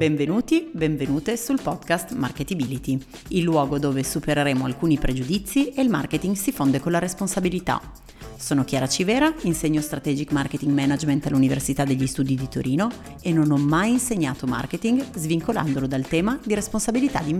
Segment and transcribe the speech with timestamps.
[0.00, 6.52] Benvenuti, benvenute sul podcast Marketability, il luogo dove supereremo alcuni pregiudizi e il marketing si
[6.52, 7.82] fonde con la responsabilità.
[8.34, 12.88] Sono Chiara Civera, insegno Strategic Marketing Management all'Università degli Studi di Torino
[13.20, 17.32] e non ho mai insegnato marketing svincolandolo dal tema di responsabilità di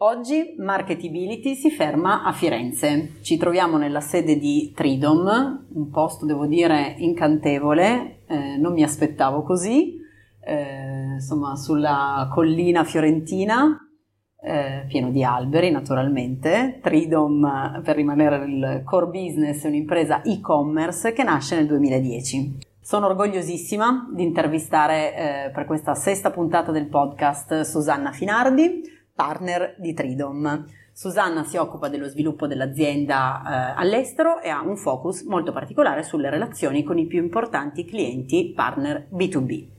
[0.00, 3.12] Oggi Marketability si ferma a Firenze.
[3.22, 9.42] Ci troviamo nella sede di Tridom, un posto devo dire incantevole, eh, non mi aspettavo
[9.42, 9.96] così,
[10.44, 13.88] eh, insomma sulla collina fiorentina,
[14.38, 16.78] eh, pieno di alberi naturalmente.
[16.82, 22.58] Tridom, per rimanere nel core business, è un'impresa e-commerce che nasce nel 2010.
[22.82, 29.94] Sono orgogliosissima di intervistare eh, per questa sesta puntata del podcast Susanna Finardi partner di
[29.94, 30.64] Tridom.
[30.92, 36.30] Susanna si occupa dello sviluppo dell'azienda eh, all'estero e ha un focus molto particolare sulle
[36.30, 39.74] relazioni con i più importanti clienti partner B2B.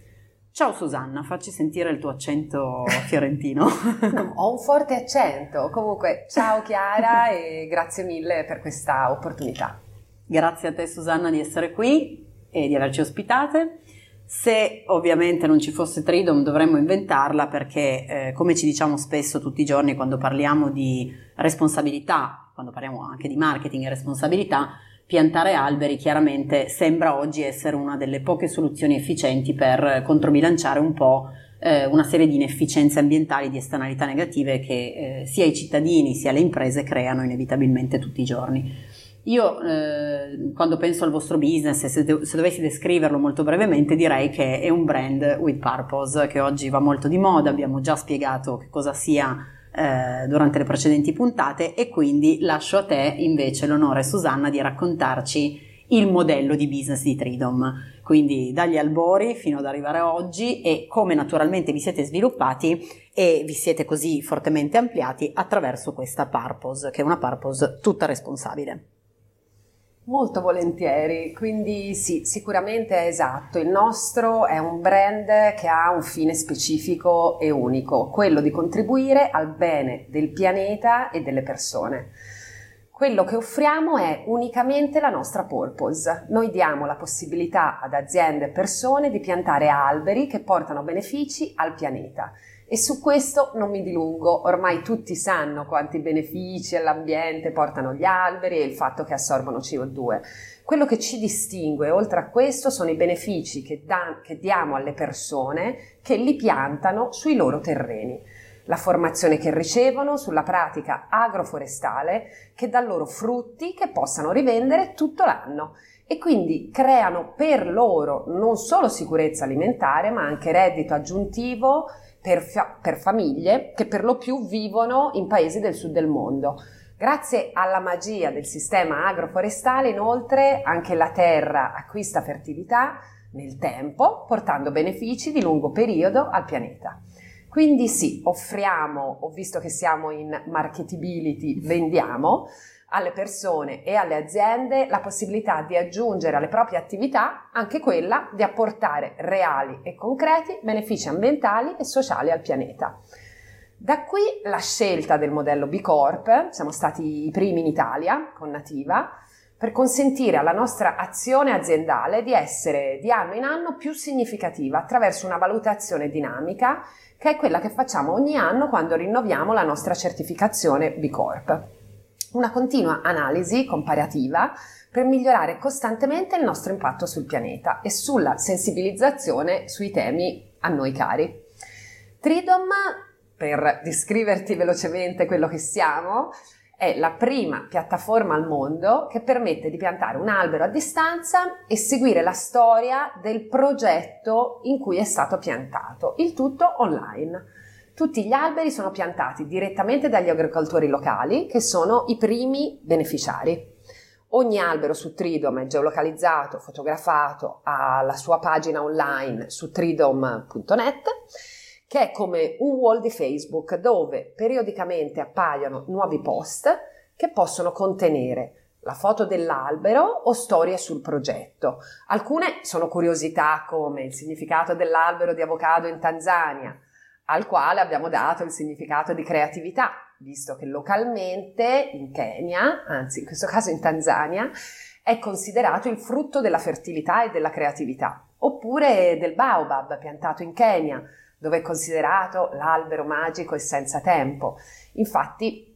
[0.51, 3.67] Ciao Susanna, facci sentire il tuo accento fiorentino.
[4.11, 5.69] no, ho un forte accento.
[5.69, 9.79] Comunque, ciao Chiara e grazie mille per questa opportunità.
[10.25, 13.81] Grazie a te Susanna di essere qui e di averci ospitate.
[14.29, 19.61] Se ovviamente non ci fosse Tridom dovremmo inventarla perché, eh, come ci diciamo spesso tutti
[19.61, 24.71] i giorni quando parliamo di responsabilità, quando parliamo anche di marketing e responsabilità,
[25.05, 31.29] piantare alberi chiaramente sembra oggi essere una delle poche soluzioni efficienti per controbilanciare un po'
[31.59, 36.33] eh, una serie di inefficienze ambientali, di esternalità negative che eh, sia i cittadini sia
[36.33, 38.75] le imprese creano inevitabilmente tutti i giorni.
[39.27, 44.61] Io eh, quando penso al vostro business, se, se, dovessi descriverlo molto brevemente, direi che
[44.61, 48.69] è un brand with purpose, che oggi va molto di moda, abbiamo già spiegato che
[48.69, 49.37] cosa sia
[49.73, 55.65] eh, durante le precedenti puntate e quindi lascio a te invece l'onore, Susanna, di raccontarci
[55.87, 60.85] il modello di business di Tridom, quindi dagli albori fino ad arrivare a oggi e
[60.87, 62.81] come naturalmente vi siete sviluppati
[63.13, 68.95] e vi siete così fortemente ampliati attraverso questa purpose, che è una purpose tutta responsabile.
[70.07, 73.59] Molto volentieri, quindi sì, sicuramente è esatto.
[73.59, 75.25] Il nostro è un brand
[75.55, 81.23] che ha un fine specifico e unico, quello di contribuire al bene del pianeta e
[81.23, 82.11] delle persone.
[82.89, 86.27] Quello che offriamo è unicamente la nostra purpose.
[86.29, 91.73] Noi diamo la possibilità ad aziende e persone di piantare alberi che portano benefici al
[91.73, 92.31] pianeta
[92.69, 98.57] e su questo non mi dilungo, ormai tutti sanno quanti benefici all'ambiente portano gli alberi
[98.57, 100.19] e il fatto che assorbono CO2.
[100.65, 104.91] Quello che ci distingue, oltre a questo, sono i benefici che, da, che diamo alle
[104.91, 108.21] persone che li piantano sui loro terreni.
[108.65, 115.23] La formazione che ricevono sulla pratica agroforestale che dà loro frutti che possano rivendere tutto
[115.23, 115.75] l'anno.
[116.05, 121.85] E quindi creano per loro non solo sicurezza alimentare ma anche reddito aggiuntivo
[122.21, 126.57] per, fa- per famiglie che per lo più vivono in paesi del sud del mondo.
[126.97, 132.99] Grazie alla magia del sistema agroforestale, inoltre, anche la terra acquista fertilità
[133.33, 136.99] nel tempo, portando benefici di lungo periodo al pianeta.
[137.49, 142.47] Quindi sì, offriamo, ho visto che siamo in marketability, vendiamo,
[142.89, 148.43] alle persone e alle aziende la possibilità di aggiungere alle proprie attività anche quella di
[148.43, 152.99] apportare reali e concreti benefici ambientali e sociali al pianeta.
[153.75, 158.49] Da qui la scelta del modello B Corp, siamo stati i primi in Italia con
[158.49, 159.11] Nativa,
[159.57, 165.25] per consentire alla nostra azione aziendale di essere di anno in anno più significativa attraverso
[165.25, 166.83] una valutazione dinamica
[167.17, 171.76] che è quella che facciamo ogni anno quando rinnoviamo la nostra certificazione B Corp
[172.37, 174.53] una continua analisi comparativa
[174.91, 180.91] per migliorare costantemente il nostro impatto sul pianeta e sulla sensibilizzazione sui temi a noi
[180.91, 181.43] cari.
[182.19, 182.67] Tridom,
[183.35, 186.29] per descriverti velocemente quello che siamo,
[186.77, 191.75] è la prima piattaforma al mondo che permette di piantare un albero a distanza e
[191.75, 197.56] seguire la storia del progetto in cui è stato piantato, il tutto online.
[197.97, 203.75] Tutti gli alberi sono piantati direttamente dagli agricoltori locali, che sono i primi beneficiari.
[204.33, 211.05] Ogni albero su Tridom è geolocalizzato, fotografato, ha la sua pagina online su tridom.net,
[211.87, 216.69] che è come un wall di Facebook dove periodicamente appaiono nuovi post
[217.15, 221.79] che possono contenere la foto dell'albero o storie sul progetto.
[222.09, 226.79] Alcune sono curiosità come il significato dell'albero di avocado in Tanzania,
[227.29, 233.25] al quale abbiamo dato il significato di creatività, visto che localmente in Kenya, anzi in
[233.25, 234.49] questo caso in Tanzania,
[235.03, 238.23] è considerato il frutto della fertilità e della creatività.
[238.39, 241.01] oppure del baobab piantato in Kenya,
[241.39, 244.57] dove è considerato l'albero magico e senza tempo.
[244.93, 245.75] Infatti,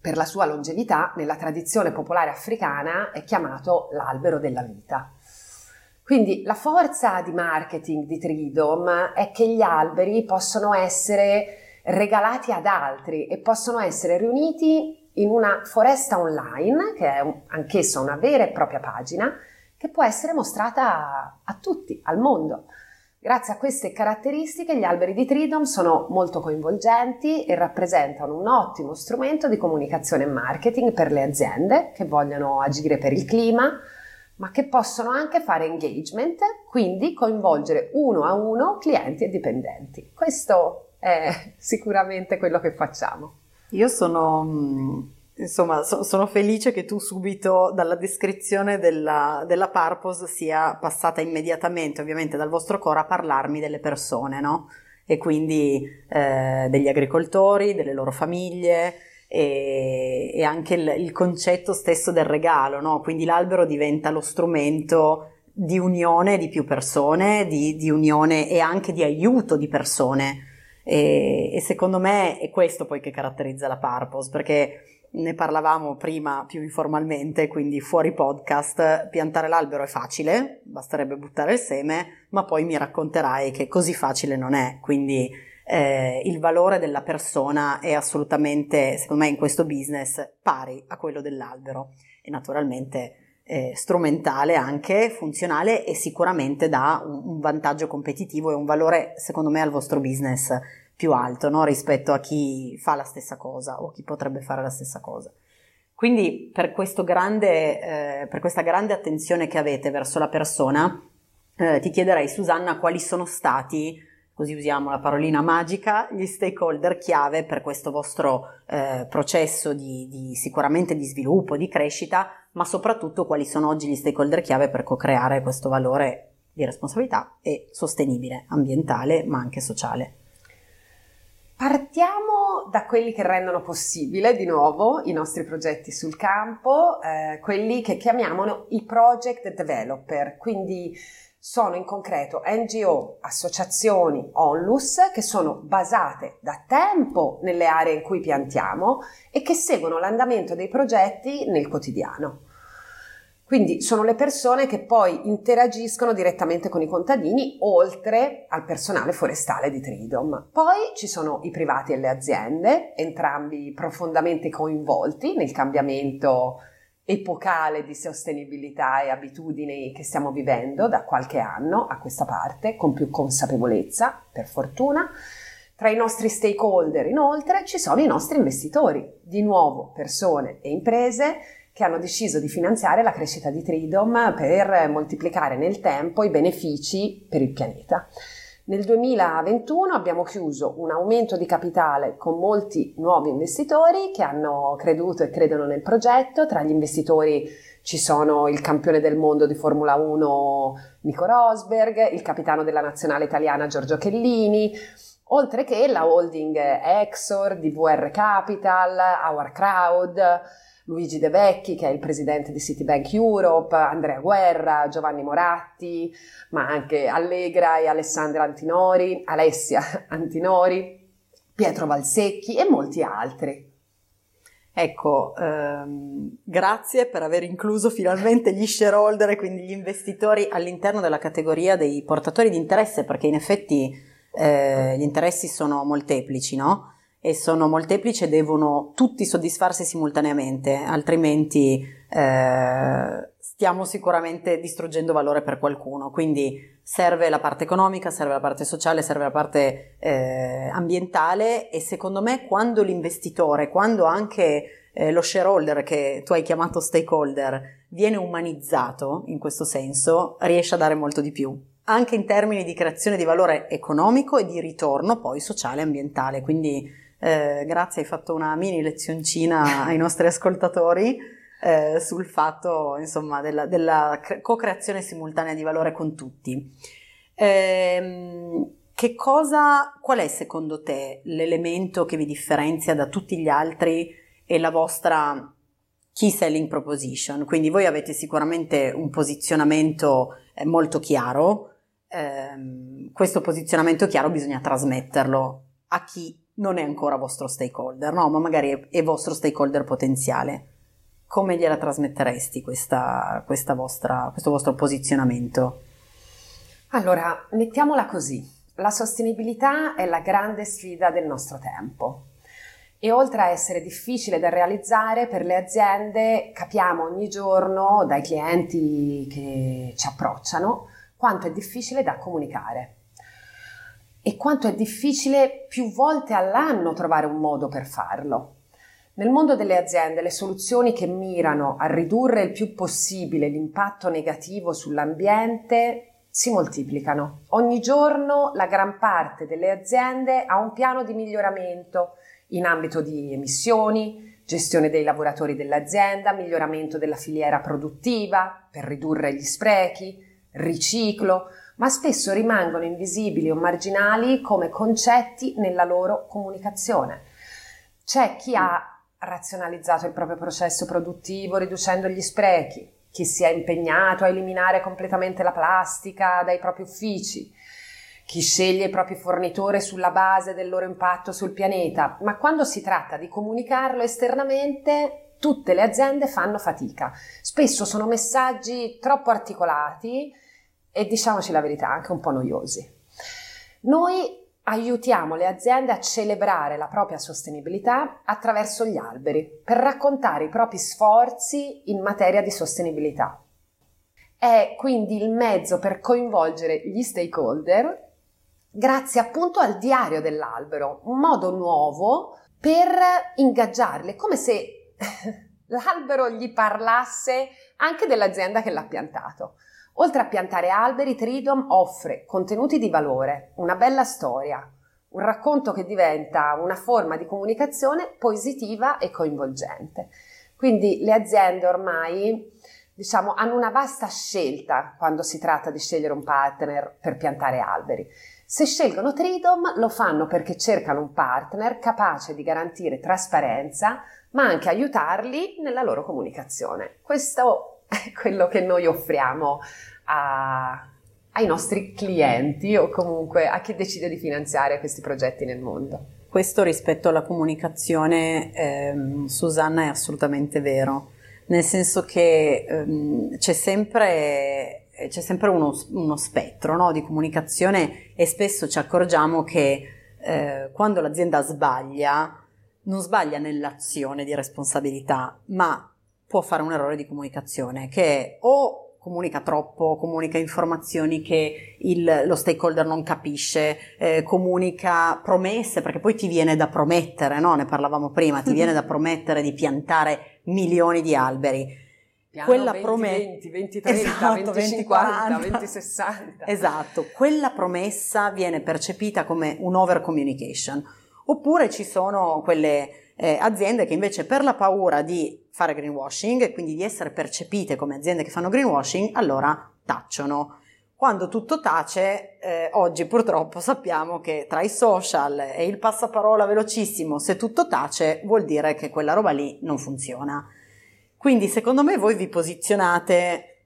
[0.00, 5.12] per la sua longevità, nella tradizione popolare africana è chiamato l'albero della vita.
[6.12, 12.66] Quindi la forza di marketing di Tridom è che gli alberi possono essere regalati ad
[12.66, 18.52] altri e possono essere riuniti in una foresta online, che è anch'essa una vera e
[18.52, 19.34] propria pagina,
[19.74, 22.66] che può essere mostrata a, tutti, al mondo.
[23.18, 28.92] Grazie a queste caratteristiche gli alberi di Tridom sono molto coinvolgenti e rappresentano un ottimo
[28.92, 33.80] strumento di comunicazione e marketing per le aziende che vogliono agire per il clima,
[34.36, 40.10] ma che possono anche fare engagement, quindi coinvolgere uno a uno clienti e dipendenti.
[40.14, 43.34] Questo è sicuramente quello che facciamo.
[43.70, 45.00] Io sono mm,
[45.34, 52.02] Insomma, so, sono felice che tu subito dalla descrizione della, della, purpose sia passata immediatamente,
[52.02, 54.68] ovviamente, dal vostro core a parlarmi delle persone, no?
[55.06, 58.94] E quindi eh, degli agricoltori, delle loro famiglie
[59.34, 63.00] e, e anche il, il, concetto stesso del regalo, no?
[63.00, 68.92] Quindi l'albero diventa lo strumento di unione di più persone, di, di unione e anche
[68.92, 70.48] di aiuto di persone.
[70.84, 76.44] E, e secondo me è questo poi che caratterizza la purpose, perché ne parlavamo prima
[76.46, 82.64] più informalmente, quindi fuori podcast, piantare l'albero è facile, basterebbe buttare il seme, ma poi
[82.64, 85.30] mi racconterai che così facile non è, quindi
[85.64, 91.20] eh, il valore della persona è assolutamente, secondo me, in questo business pari a quello
[91.20, 91.90] dell'albero
[92.22, 98.64] e naturalmente eh, strumentale anche, funzionale e sicuramente dà un, un vantaggio competitivo e un
[98.64, 100.50] valore, secondo me, al vostro business
[100.94, 101.64] più alto no?
[101.64, 105.32] rispetto a chi fa la stessa cosa o chi potrebbe fare la stessa cosa.
[105.94, 106.74] Quindi per,
[107.04, 111.00] grande, eh, per questa grande attenzione che avete verso la persona,
[111.54, 113.96] eh, ti chiederei Susanna quali sono stati,
[114.34, 120.34] così usiamo la parolina magica, gli stakeholder chiave per questo vostro eh, processo di, di,
[120.34, 125.42] sicuramente di sviluppo, di crescita, ma soprattutto quali sono oggi gli stakeholder chiave per co-creare
[125.42, 130.16] questo valore di responsabilità e sostenibile, ambientale ma anche sociale.
[131.56, 137.82] Partiamo da quelli che rendono possibile di nuovo i nostri progetti sul campo, eh, quelli
[137.82, 140.92] che chiamiamo i project developer, quindi
[141.44, 148.20] sono in concreto NGO, associazioni, onlus che sono basate da tempo nelle aree in cui
[148.20, 152.42] piantiamo e che seguono l'andamento dei progetti nel quotidiano.
[153.44, 159.68] Quindi sono le persone che poi interagiscono direttamente con i contadini oltre al personale forestale
[159.68, 160.50] di Tridom.
[160.52, 166.58] Poi ci sono i privati e le aziende, entrambi profondamente coinvolti nel cambiamento
[167.04, 172.92] epocale di sostenibilità e abitudini che stiamo vivendo da qualche anno a questa parte, con
[172.92, 175.10] più consapevolezza, per fortuna.
[175.74, 181.38] Tra i nostri stakeholder, inoltre, ci sono i nostri investitori, di nuovo persone e imprese
[181.72, 187.26] che hanno deciso di finanziare la crescita di Tridom per moltiplicare nel tempo i benefici
[187.28, 188.06] per il pianeta.
[188.64, 195.24] Nel 2021 abbiamo chiuso un aumento di capitale con molti nuovi investitori che hanno creduto
[195.24, 196.46] e credono nel progetto.
[196.46, 197.48] Tra gli investitori
[197.82, 203.24] ci sono il campione del mondo di Formula 1 Nico Rosberg, il capitano della nazionale
[203.24, 204.72] italiana Giorgio Chellini,
[205.24, 208.96] oltre che la holding Exor, DVR Capital,
[209.28, 210.40] Our Crowd,
[210.92, 216.12] Luigi De Vecchi, che è il presidente di Citibank Europe, Andrea Guerra, Giovanni Moratti,
[216.50, 221.00] ma anche Allegra e Alessandra Antinori, Alessia Antinori,
[221.54, 223.70] Pietro Valsecchi e molti altri.
[224.74, 231.18] Ecco, ehm, grazie per aver incluso finalmente gli shareholder e quindi gli investitori all'interno della
[231.18, 233.92] categoria dei portatori di interesse, perché in effetti
[234.34, 236.94] eh, gli interessi sono molteplici, no?
[237.24, 245.60] E sono molteplici e devono tutti soddisfarsi simultaneamente, altrimenti eh, stiamo sicuramente distruggendo valore per
[245.60, 246.10] qualcuno.
[246.10, 251.78] Quindi serve la parte economica, serve la parte sociale, serve la parte eh, ambientale e
[251.80, 258.16] secondo me quando l'investitore, quando anche eh, lo shareholder che tu hai chiamato stakeholder viene
[258.16, 263.16] umanizzato in questo senso, riesce a dare molto di più anche in termini di creazione
[263.16, 266.40] di valore economico e di ritorno poi sociale e ambientale.
[266.40, 266.88] Quindi
[267.24, 271.16] eh, grazie, hai fatto una mini lezioncina ai nostri ascoltatori
[271.60, 276.68] eh, sul fatto, insomma, della, della co-creazione simultanea di valore con tutti.
[277.36, 284.12] Eh, che cosa, qual è secondo te l'elemento che vi differenzia da tutti gli altri
[284.44, 285.54] e la vostra
[286.12, 287.44] key selling proposition?
[287.44, 291.74] Quindi voi avete sicuramente un posizionamento eh, molto chiaro,
[292.08, 298.28] ehm, questo posizionamento chiaro bisogna trasmetterlo a chi non è ancora vostro stakeholder, no?
[298.28, 300.66] ma magari è, è vostro stakeholder potenziale.
[301.26, 305.82] Come gliela trasmetteresti questa, questa vostra, questo vostro posizionamento?
[306.88, 308.46] Allora, mettiamola così.
[308.76, 312.26] La sostenibilità è la grande sfida del nostro tempo
[312.98, 319.26] e oltre a essere difficile da realizzare per le aziende, capiamo ogni giorno dai clienti
[319.28, 323.01] che ci approcciano quanto è difficile da comunicare
[324.22, 328.54] e quanto è difficile più volte all'anno trovare un modo per farlo.
[329.14, 334.72] Nel mondo delle aziende le soluzioni che mirano a ridurre il più possibile l'impatto negativo
[334.72, 337.42] sull'ambiente si moltiplicano.
[337.48, 342.12] Ogni giorno la gran parte delle aziende ha un piano di miglioramento
[342.48, 349.42] in ambito di emissioni, gestione dei lavoratori dell'azienda, miglioramento della filiera produttiva per ridurre gli
[349.42, 350.16] sprechi,
[350.52, 351.48] riciclo,
[351.82, 357.22] ma spesso rimangono invisibili o marginali come concetti nella loro comunicazione.
[358.04, 364.22] C'è chi ha razionalizzato il proprio processo produttivo riducendo gli sprechi, chi si è impegnato
[364.22, 367.52] a eliminare completamente la plastica dai propri uffici,
[368.26, 372.80] chi sceglie i propri fornitori sulla base del loro impatto sul pianeta, ma quando si
[372.80, 377.10] tratta di comunicarlo esternamente tutte le aziende fanno fatica.
[377.40, 380.32] Spesso sono messaggi troppo articolati
[380.92, 382.88] e diciamoci la verità, anche un po' noiosi.
[383.80, 390.48] Noi aiutiamo le aziende a celebrare la propria sostenibilità attraverso gli alberi, per raccontare i
[390.48, 393.42] propri sforzi in materia di sostenibilità.
[394.36, 398.10] È quindi il mezzo per coinvolgere gli stakeholder
[398.70, 402.88] grazie appunto al diario dell'albero, un modo nuovo per
[403.36, 404.94] ingaggiarle, come se
[405.66, 409.54] l'albero gli parlasse anche dell'azienda che l'ha piantato.
[409.94, 414.66] Oltre a piantare alberi, Tridom offre contenuti di valore, una bella storia,
[415.08, 420.08] un racconto che diventa una forma di comunicazione positiva e coinvolgente.
[420.56, 422.50] Quindi le aziende ormai
[422.94, 428.06] diciamo, hanno una vasta scelta quando si tratta di scegliere un partner per piantare alberi.
[428.46, 434.68] Se scelgono Tridom lo fanno perché cercano un partner capace di garantire trasparenza, ma anche
[434.68, 436.98] aiutarli nella loro comunicazione.
[437.02, 437.71] Questo
[438.20, 439.60] quello che noi offriamo
[440.04, 440.88] a,
[441.32, 446.06] ai nostri clienti o comunque a chi decide di finanziare questi progetti nel mondo.
[446.28, 451.10] Questo rispetto alla comunicazione, ehm, Susanna, è assolutamente vero,
[451.46, 458.24] nel senso che ehm, c'è sempre, c'è sempre uno, uno spettro no, di comunicazione e
[458.24, 459.82] spesso ci accorgiamo che
[460.18, 462.38] eh, quando l'azienda sbaglia,
[462.84, 465.91] non sbaglia nell'azione di responsabilità, ma
[466.32, 472.34] può fare un errore di comunicazione che o comunica troppo, comunica informazioni che il, lo
[472.34, 477.54] stakeholder non capisce, eh, comunica promesse, perché poi ti viene da promettere, no?
[477.54, 481.80] ne parlavamo prima, ti viene da promettere di piantare milioni di alberi.
[482.30, 486.46] Piano quella promessa 20, 20, 30, esatto, 20, 20 50, 20, 60.
[486.46, 490.82] Esatto, quella promessa viene percepita come un over communication.
[491.26, 496.52] Oppure ci sono quelle eh, aziende che invece per la paura di fare greenwashing e
[496.52, 500.58] quindi di essere percepite come aziende che fanno greenwashing, allora tacciono.
[500.96, 507.20] Quando tutto tace, eh, oggi purtroppo sappiamo che tra i social e il passaparola velocissimo,
[507.20, 510.44] se tutto tace, vuol dire che quella roba lì non funziona.
[511.16, 513.58] Quindi secondo me voi vi posizionate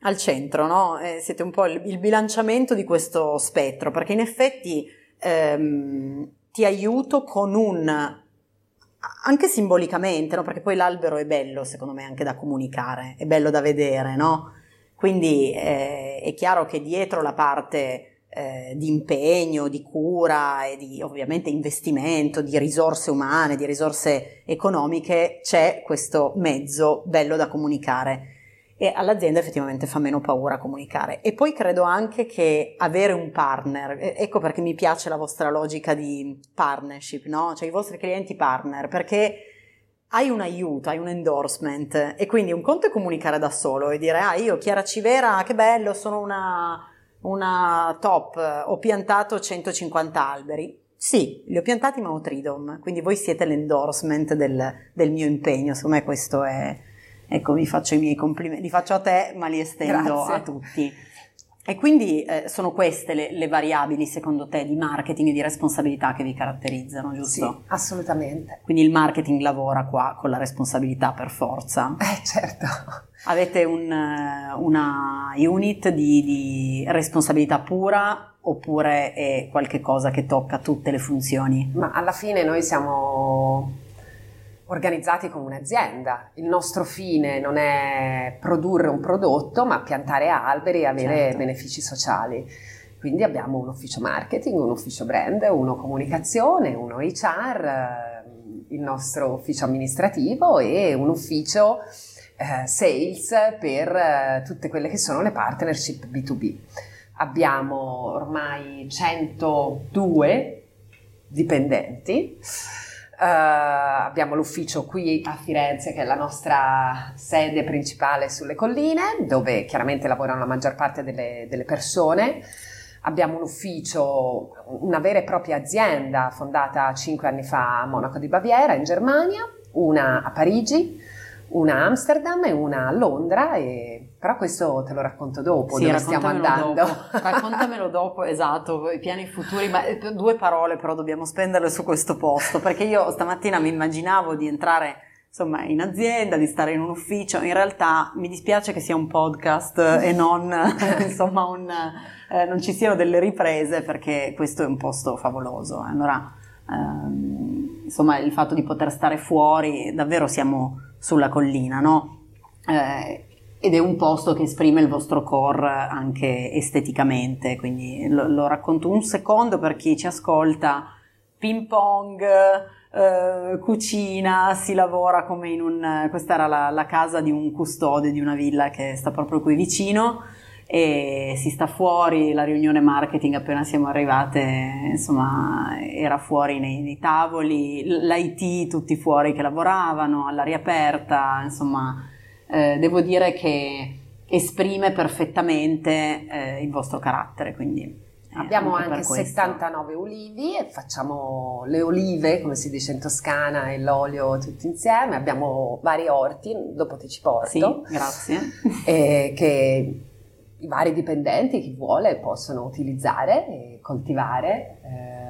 [0.00, 0.98] al centro, no?
[0.98, 4.86] Eh, siete un po' il, il, bilanciamento di questo spettro, perché in effetti
[5.18, 8.22] ehm, ti aiuto con un
[9.24, 10.42] anche simbolicamente, no?
[10.42, 14.52] perché poi l'albero è bello, secondo me, anche da comunicare, è bello da vedere, no?
[14.94, 21.02] Quindi eh, è chiaro che dietro la parte eh, di impegno, di cura e di
[21.02, 28.33] ovviamente investimento, di risorse umane, di risorse economiche, c'è questo mezzo bello da comunicare
[28.76, 31.20] e all'azienda effettivamente fa meno paura comunicare.
[31.20, 35.94] E poi credo anche che avere un partner, ecco perché mi piace la vostra logica
[35.94, 37.54] di partnership, no?
[37.54, 39.36] Cioè i vostri clienti partner, perché
[40.08, 43.98] hai un aiuto, hai un endorsement e quindi un conto è comunicare da solo e
[43.98, 46.80] dire ah io Chiara Civera, che bello, sono una,
[47.22, 50.82] una top, ho piantato 150 alberi.
[50.96, 55.74] Sì, li ho piantati ma ho Tridom, quindi voi siete l'endorsement del, del mio impegno,
[55.74, 56.78] secondo me questo è,
[57.34, 60.34] Ecco, vi faccio i miei complimenti, li faccio a te, ma li estendo Grazie.
[60.34, 60.92] a tutti.
[61.66, 66.12] E quindi eh, sono queste le, le, variabili, secondo te, di marketing e di responsabilità
[66.12, 67.62] che vi caratterizzano, giusto?
[67.64, 68.60] Sì, assolutamente.
[68.62, 71.96] Quindi il marketing lavora qua con la responsabilità per forza.
[71.98, 72.66] Eh, certo.
[73.24, 80.98] Avete un, una unit di, di responsabilità pura oppure è qualcosa che tocca tutte le
[80.98, 81.72] funzioni?
[81.74, 83.82] Ma alla fine noi siamo
[84.74, 86.30] organizzati come un'azienda.
[86.34, 91.38] Il nostro fine non è produrre un prodotto, ma piantare alberi e avere certo.
[91.38, 92.46] benefici sociali.
[92.98, 98.22] Quindi abbiamo un ufficio marketing, un ufficio brand, uno comunicazione, uno HR,
[98.68, 101.80] il nostro ufficio amministrativo e un ufficio
[102.36, 106.56] eh, sales per eh, tutte quelle che sono le partnership B2B.
[107.18, 110.66] Abbiamo ormai 102
[111.28, 112.38] dipendenti.
[113.16, 119.64] Uh, abbiamo l'ufficio qui a Firenze, che è la nostra sede principale sulle colline, dove
[119.66, 122.40] chiaramente lavorano la maggior parte delle, delle persone.
[123.02, 128.28] Abbiamo un ufficio, una vera e propria azienda fondata cinque anni fa a Monaco di
[128.28, 129.42] Baviera, in Germania,
[129.72, 130.98] una a Parigi,
[131.54, 134.14] una a Amsterdam e una a Londra, e...
[134.18, 136.72] però questo te lo racconto dopo, sì, dove stiamo andando.
[136.72, 136.92] Dopo.
[137.12, 142.16] Raccontamelo dopo, esatto, i piani futuri, ma eh, due parole però dobbiamo spenderle su questo
[142.16, 144.96] posto, perché io stamattina mi immaginavo di entrare
[145.28, 149.08] insomma in azienda, di stare in un ufficio, in realtà mi dispiace che sia un
[149.08, 150.52] podcast e non
[151.02, 151.68] insomma un,
[152.30, 155.80] eh, non ci siano delle riprese perché questo è un posto favoloso.
[155.80, 156.32] Allora
[156.70, 162.20] ehm, insomma il fatto di poter stare fuori, davvero siamo sulla collina, no?
[162.66, 163.26] Eh,
[163.60, 168.88] ed è un posto che esprime il vostro core anche esteticamente, quindi lo, lo racconto
[168.88, 170.86] un secondo per chi ci ascolta,
[171.36, 176.06] ping pong, eh, cucina, si lavora come in un...
[176.08, 179.56] questa era la, la, casa di un custode di una villa che sta proprio qui
[179.56, 180.22] vicino
[180.74, 184.40] e si sta fuori, la riunione marketing appena siamo arrivate,
[184.90, 192.08] insomma, era fuori nei, nei tavoli, l'IT tutti fuori che lavoravano, all'aria aperta, insomma,
[192.48, 198.02] eh, devo dire che esprime perfettamente eh, il vostro carattere, quindi
[198.36, 203.78] Abbiamo anche, anche 79 ulivi e facciamo le olive, come si dice in Toscana, e
[203.78, 205.14] l'olio tutti insieme.
[205.14, 207.48] Abbiamo vari orti, dopo ti ci porto.
[207.48, 208.40] Sì, grazie.
[208.86, 210.13] Eh, che
[210.64, 214.78] i vari dipendenti, chi vuole, possono utilizzare e coltivare.
[214.82, 215.24] Eh,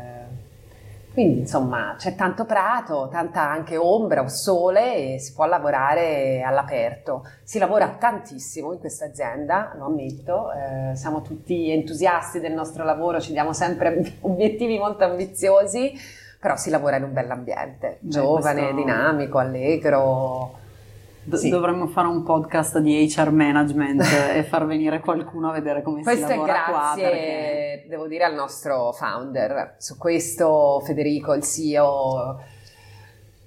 [1.14, 7.24] quindi insomma c'è tanto prato, tanta anche ombra o sole e si può lavorare all'aperto.
[7.44, 13.20] Si lavora tantissimo in questa azienda, lo ammetto, eh, siamo tutti entusiasti del nostro lavoro,
[13.20, 15.92] ci diamo sempre obiettivi molto ambiziosi,
[16.40, 18.76] però si lavora in un bell'ambiente, giovane, questo...
[18.76, 20.62] dinamico, allegro.
[21.24, 21.48] Do- sì.
[21.48, 24.02] Dovremmo fare un podcast di HR management
[24.34, 26.92] e far venire qualcuno a vedere come questo si lavora qua.
[26.92, 27.88] Questo è grazie, perché...
[27.88, 29.76] devo dire, al nostro founder.
[29.78, 32.40] Su questo Federico, il CEO,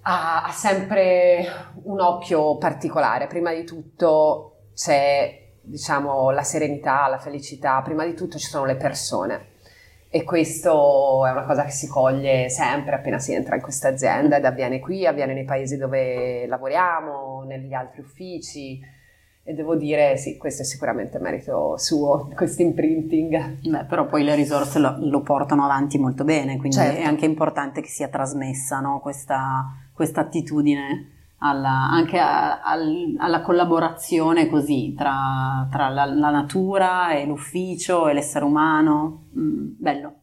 [0.02, 1.46] ha, ha sempre
[1.84, 3.28] un occhio particolare.
[3.28, 7.82] Prima di tutto c'è, diciamo, la serenità, la felicità.
[7.84, 9.56] Prima di tutto ci sono le persone
[10.10, 14.38] e questo è una cosa che si coglie sempre appena si entra in questa azienda
[14.38, 18.80] ed avviene qui, avviene nei paesi dove lavoriamo, negli altri uffici
[19.50, 23.60] e devo dire sì, questo è sicuramente merito suo, questo imprinting.
[23.66, 27.00] Beh, però poi le risorse lo, lo, portano avanti molto bene, quindi certo.
[27.00, 29.00] è anche importante che sia trasmessa no?
[29.00, 37.12] questa, questa attitudine alla, anche a, al, alla collaborazione così tra, tra la, la, natura
[37.14, 39.28] e l'ufficio e l'essere umano.
[39.38, 40.14] Mm, bello,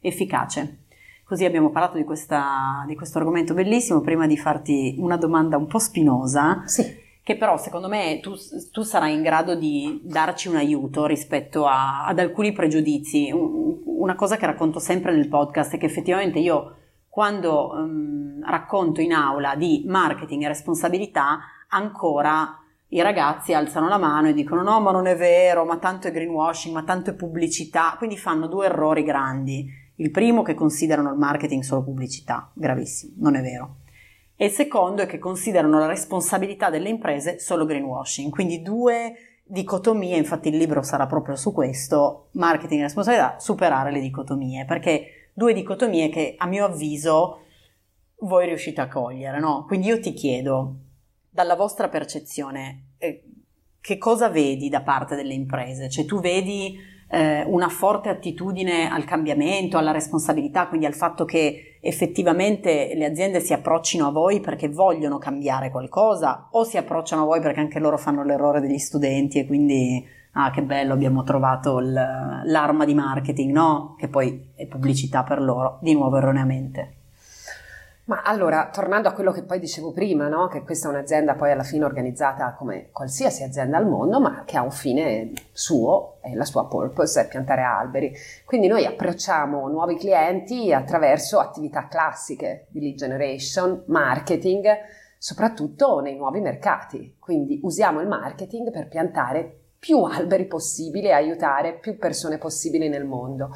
[0.00, 0.83] efficace.
[1.24, 4.00] Così abbiamo parlato di, questa, di, questo argomento bellissimo.
[4.00, 6.84] Prima di farti una domanda un po' spinosa, sì.
[7.22, 8.34] che però secondo me tu,
[8.70, 13.30] tu, sarai in grado di darci un aiuto rispetto a, ad alcuni pregiudizi.
[13.32, 16.76] Una cosa che racconto sempre nel podcast è che effettivamente io
[17.08, 22.58] quando um, racconto in aula di marketing e responsabilità, ancora
[22.88, 26.12] i ragazzi alzano la mano e dicono no, ma non è vero, ma tanto è
[26.12, 29.82] greenwashing, ma tanto è pubblicità, quindi fanno due errori grandi.
[29.96, 33.76] Il primo che considerano il marketing solo pubblicità, gravissimo, non è vero.
[34.36, 40.16] E il secondo è che considerano la responsabilità delle imprese solo greenwashing, quindi due dicotomie,
[40.16, 45.52] infatti il libro sarà proprio su questo, marketing e responsabilità, superare le dicotomie, perché due
[45.52, 47.40] dicotomie che a mio avviso
[48.20, 49.64] voi riuscite a cogliere, no?
[49.66, 50.76] Quindi io ti chiedo,
[51.28, 53.22] dalla vostra percezione, eh,
[53.80, 55.90] che cosa vedi da parte delle imprese?
[55.90, 56.76] Cioè tu vedi
[57.08, 63.40] eh, una forte attitudine al cambiamento, alla responsabilità, quindi al fatto che effettivamente le aziende
[63.40, 67.78] si approccino a voi perché vogliono cambiare qualcosa o si approcciano a voi perché anche
[67.78, 73.52] loro fanno l'errore degli studenti e quindi ah che bello abbiamo trovato l'arma di marketing,
[73.52, 73.94] no?
[73.98, 76.93] Che poi è pubblicità per loro, di nuovo erroneamente.
[78.06, 80.46] Ma allora, tornando a quello che poi dicevo prima, no?
[80.48, 84.58] che questa è un'azienda poi alla fine organizzata come qualsiasi azienda al mondo, ma che
[84.58, 88.12] ha un fine suo e la sua purpose è piantare alberi.
[88.44, 94.66] Quindi noi approcciamo nuovi clienti attraverso attività classiche di lead generation, marketing,
[95.16, 97.16] soprattutto nei nuovi mercati.
[97.18, 103.06] Quindi usiamo il marketing per piantare più alberi possibili e aiutare più persone possibili nel
[103.06, 103.50] mondo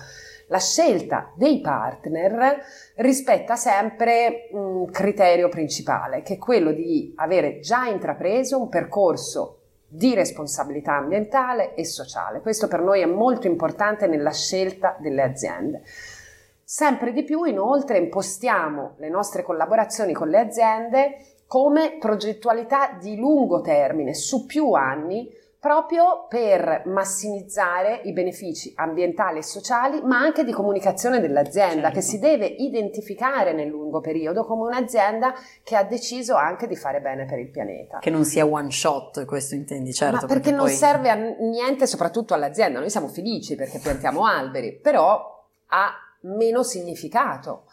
[0.49, 2.63] la scelta dei partner
[2.97, 9.55] rispetta sempre un criterio principale, che è quello di avere già intrapreso un percorso
[9.87, 12.41] di responsabilità ambientale e sociale.
[12.41, 15.83] Questo per noi è molto importante nella scelta delle aziende.
[16.63, 23.63] Sempre di più, inoltre, impostiamo le nostre collaborazioni con le aziende come progettualità di lungo
[23.63, 30.53] termine, su più anni, proprio per massimizzare i benefici ambientali e sociali, ma anche di
[30.53, 31.97] comunicazione dell'azienda, certo.
[31.97, 37.01] che si deve identificare nel lungo periodo come un'azienda che ha deciso anche di fare
[37.01, 37.99] bene per il pianeta.
[37.99, 40.14] Che non sia one shot, questo intendi, certo.
[40.14, 42.79] Ma perché, perché non serve a niente, soprattutto all'azienda.
[42.79, 47.64] Noi siamo felici perché piantiamo alberi, però ha meno significato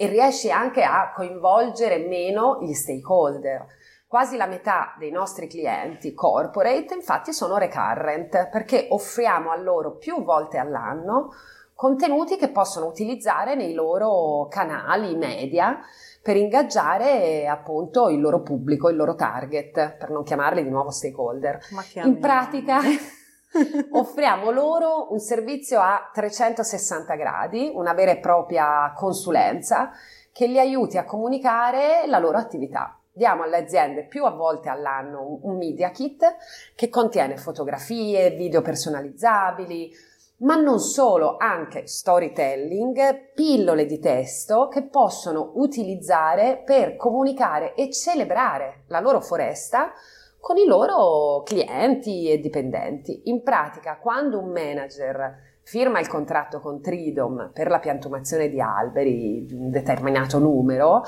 [0.00, 3.66] e riesce anche a coinvolgere meno gli stakeholder.
[4.08, 10.24] Quasi la metà dei nostri clienti corporate infatti sono recurrent perché offriamo a loro più
[10.24, 11.34] volte all'anno
[11.74, 15.78] contenuti che possono utilizzare nei loro canali media
[16.22, 21.58] per ingaggiare appunto il loro pubblico, il loro target, per non chiamarli di nuovo stakeholder.
[22.04, 22.80] In pratica
[23.92, 29.90] offriamo loro un servizio a 360 gradi, una vera e propria consulenza
[30.32, 35.40] che li aiuti a comunicare la loro attività diamo alle aziende più a volte all'anno
[35.42, 36.24] un media kit
[36.76, 39.92] che contiene fotografie, video personalizzabili,
[40.38, 48.84] ma non solo, anche storytelling, pillole di testo che possono utilizzare per comunicare e celebrare
[48.86, 49.90] la loro foresta
[50.38, 53.22] con i loro clienti e dipendenti.
[53.24, 59.44] In pratica, quando un manager firma il contratto con Tridom per la piantumazione di alberi
[59.44, 61.02] di un determinato numero,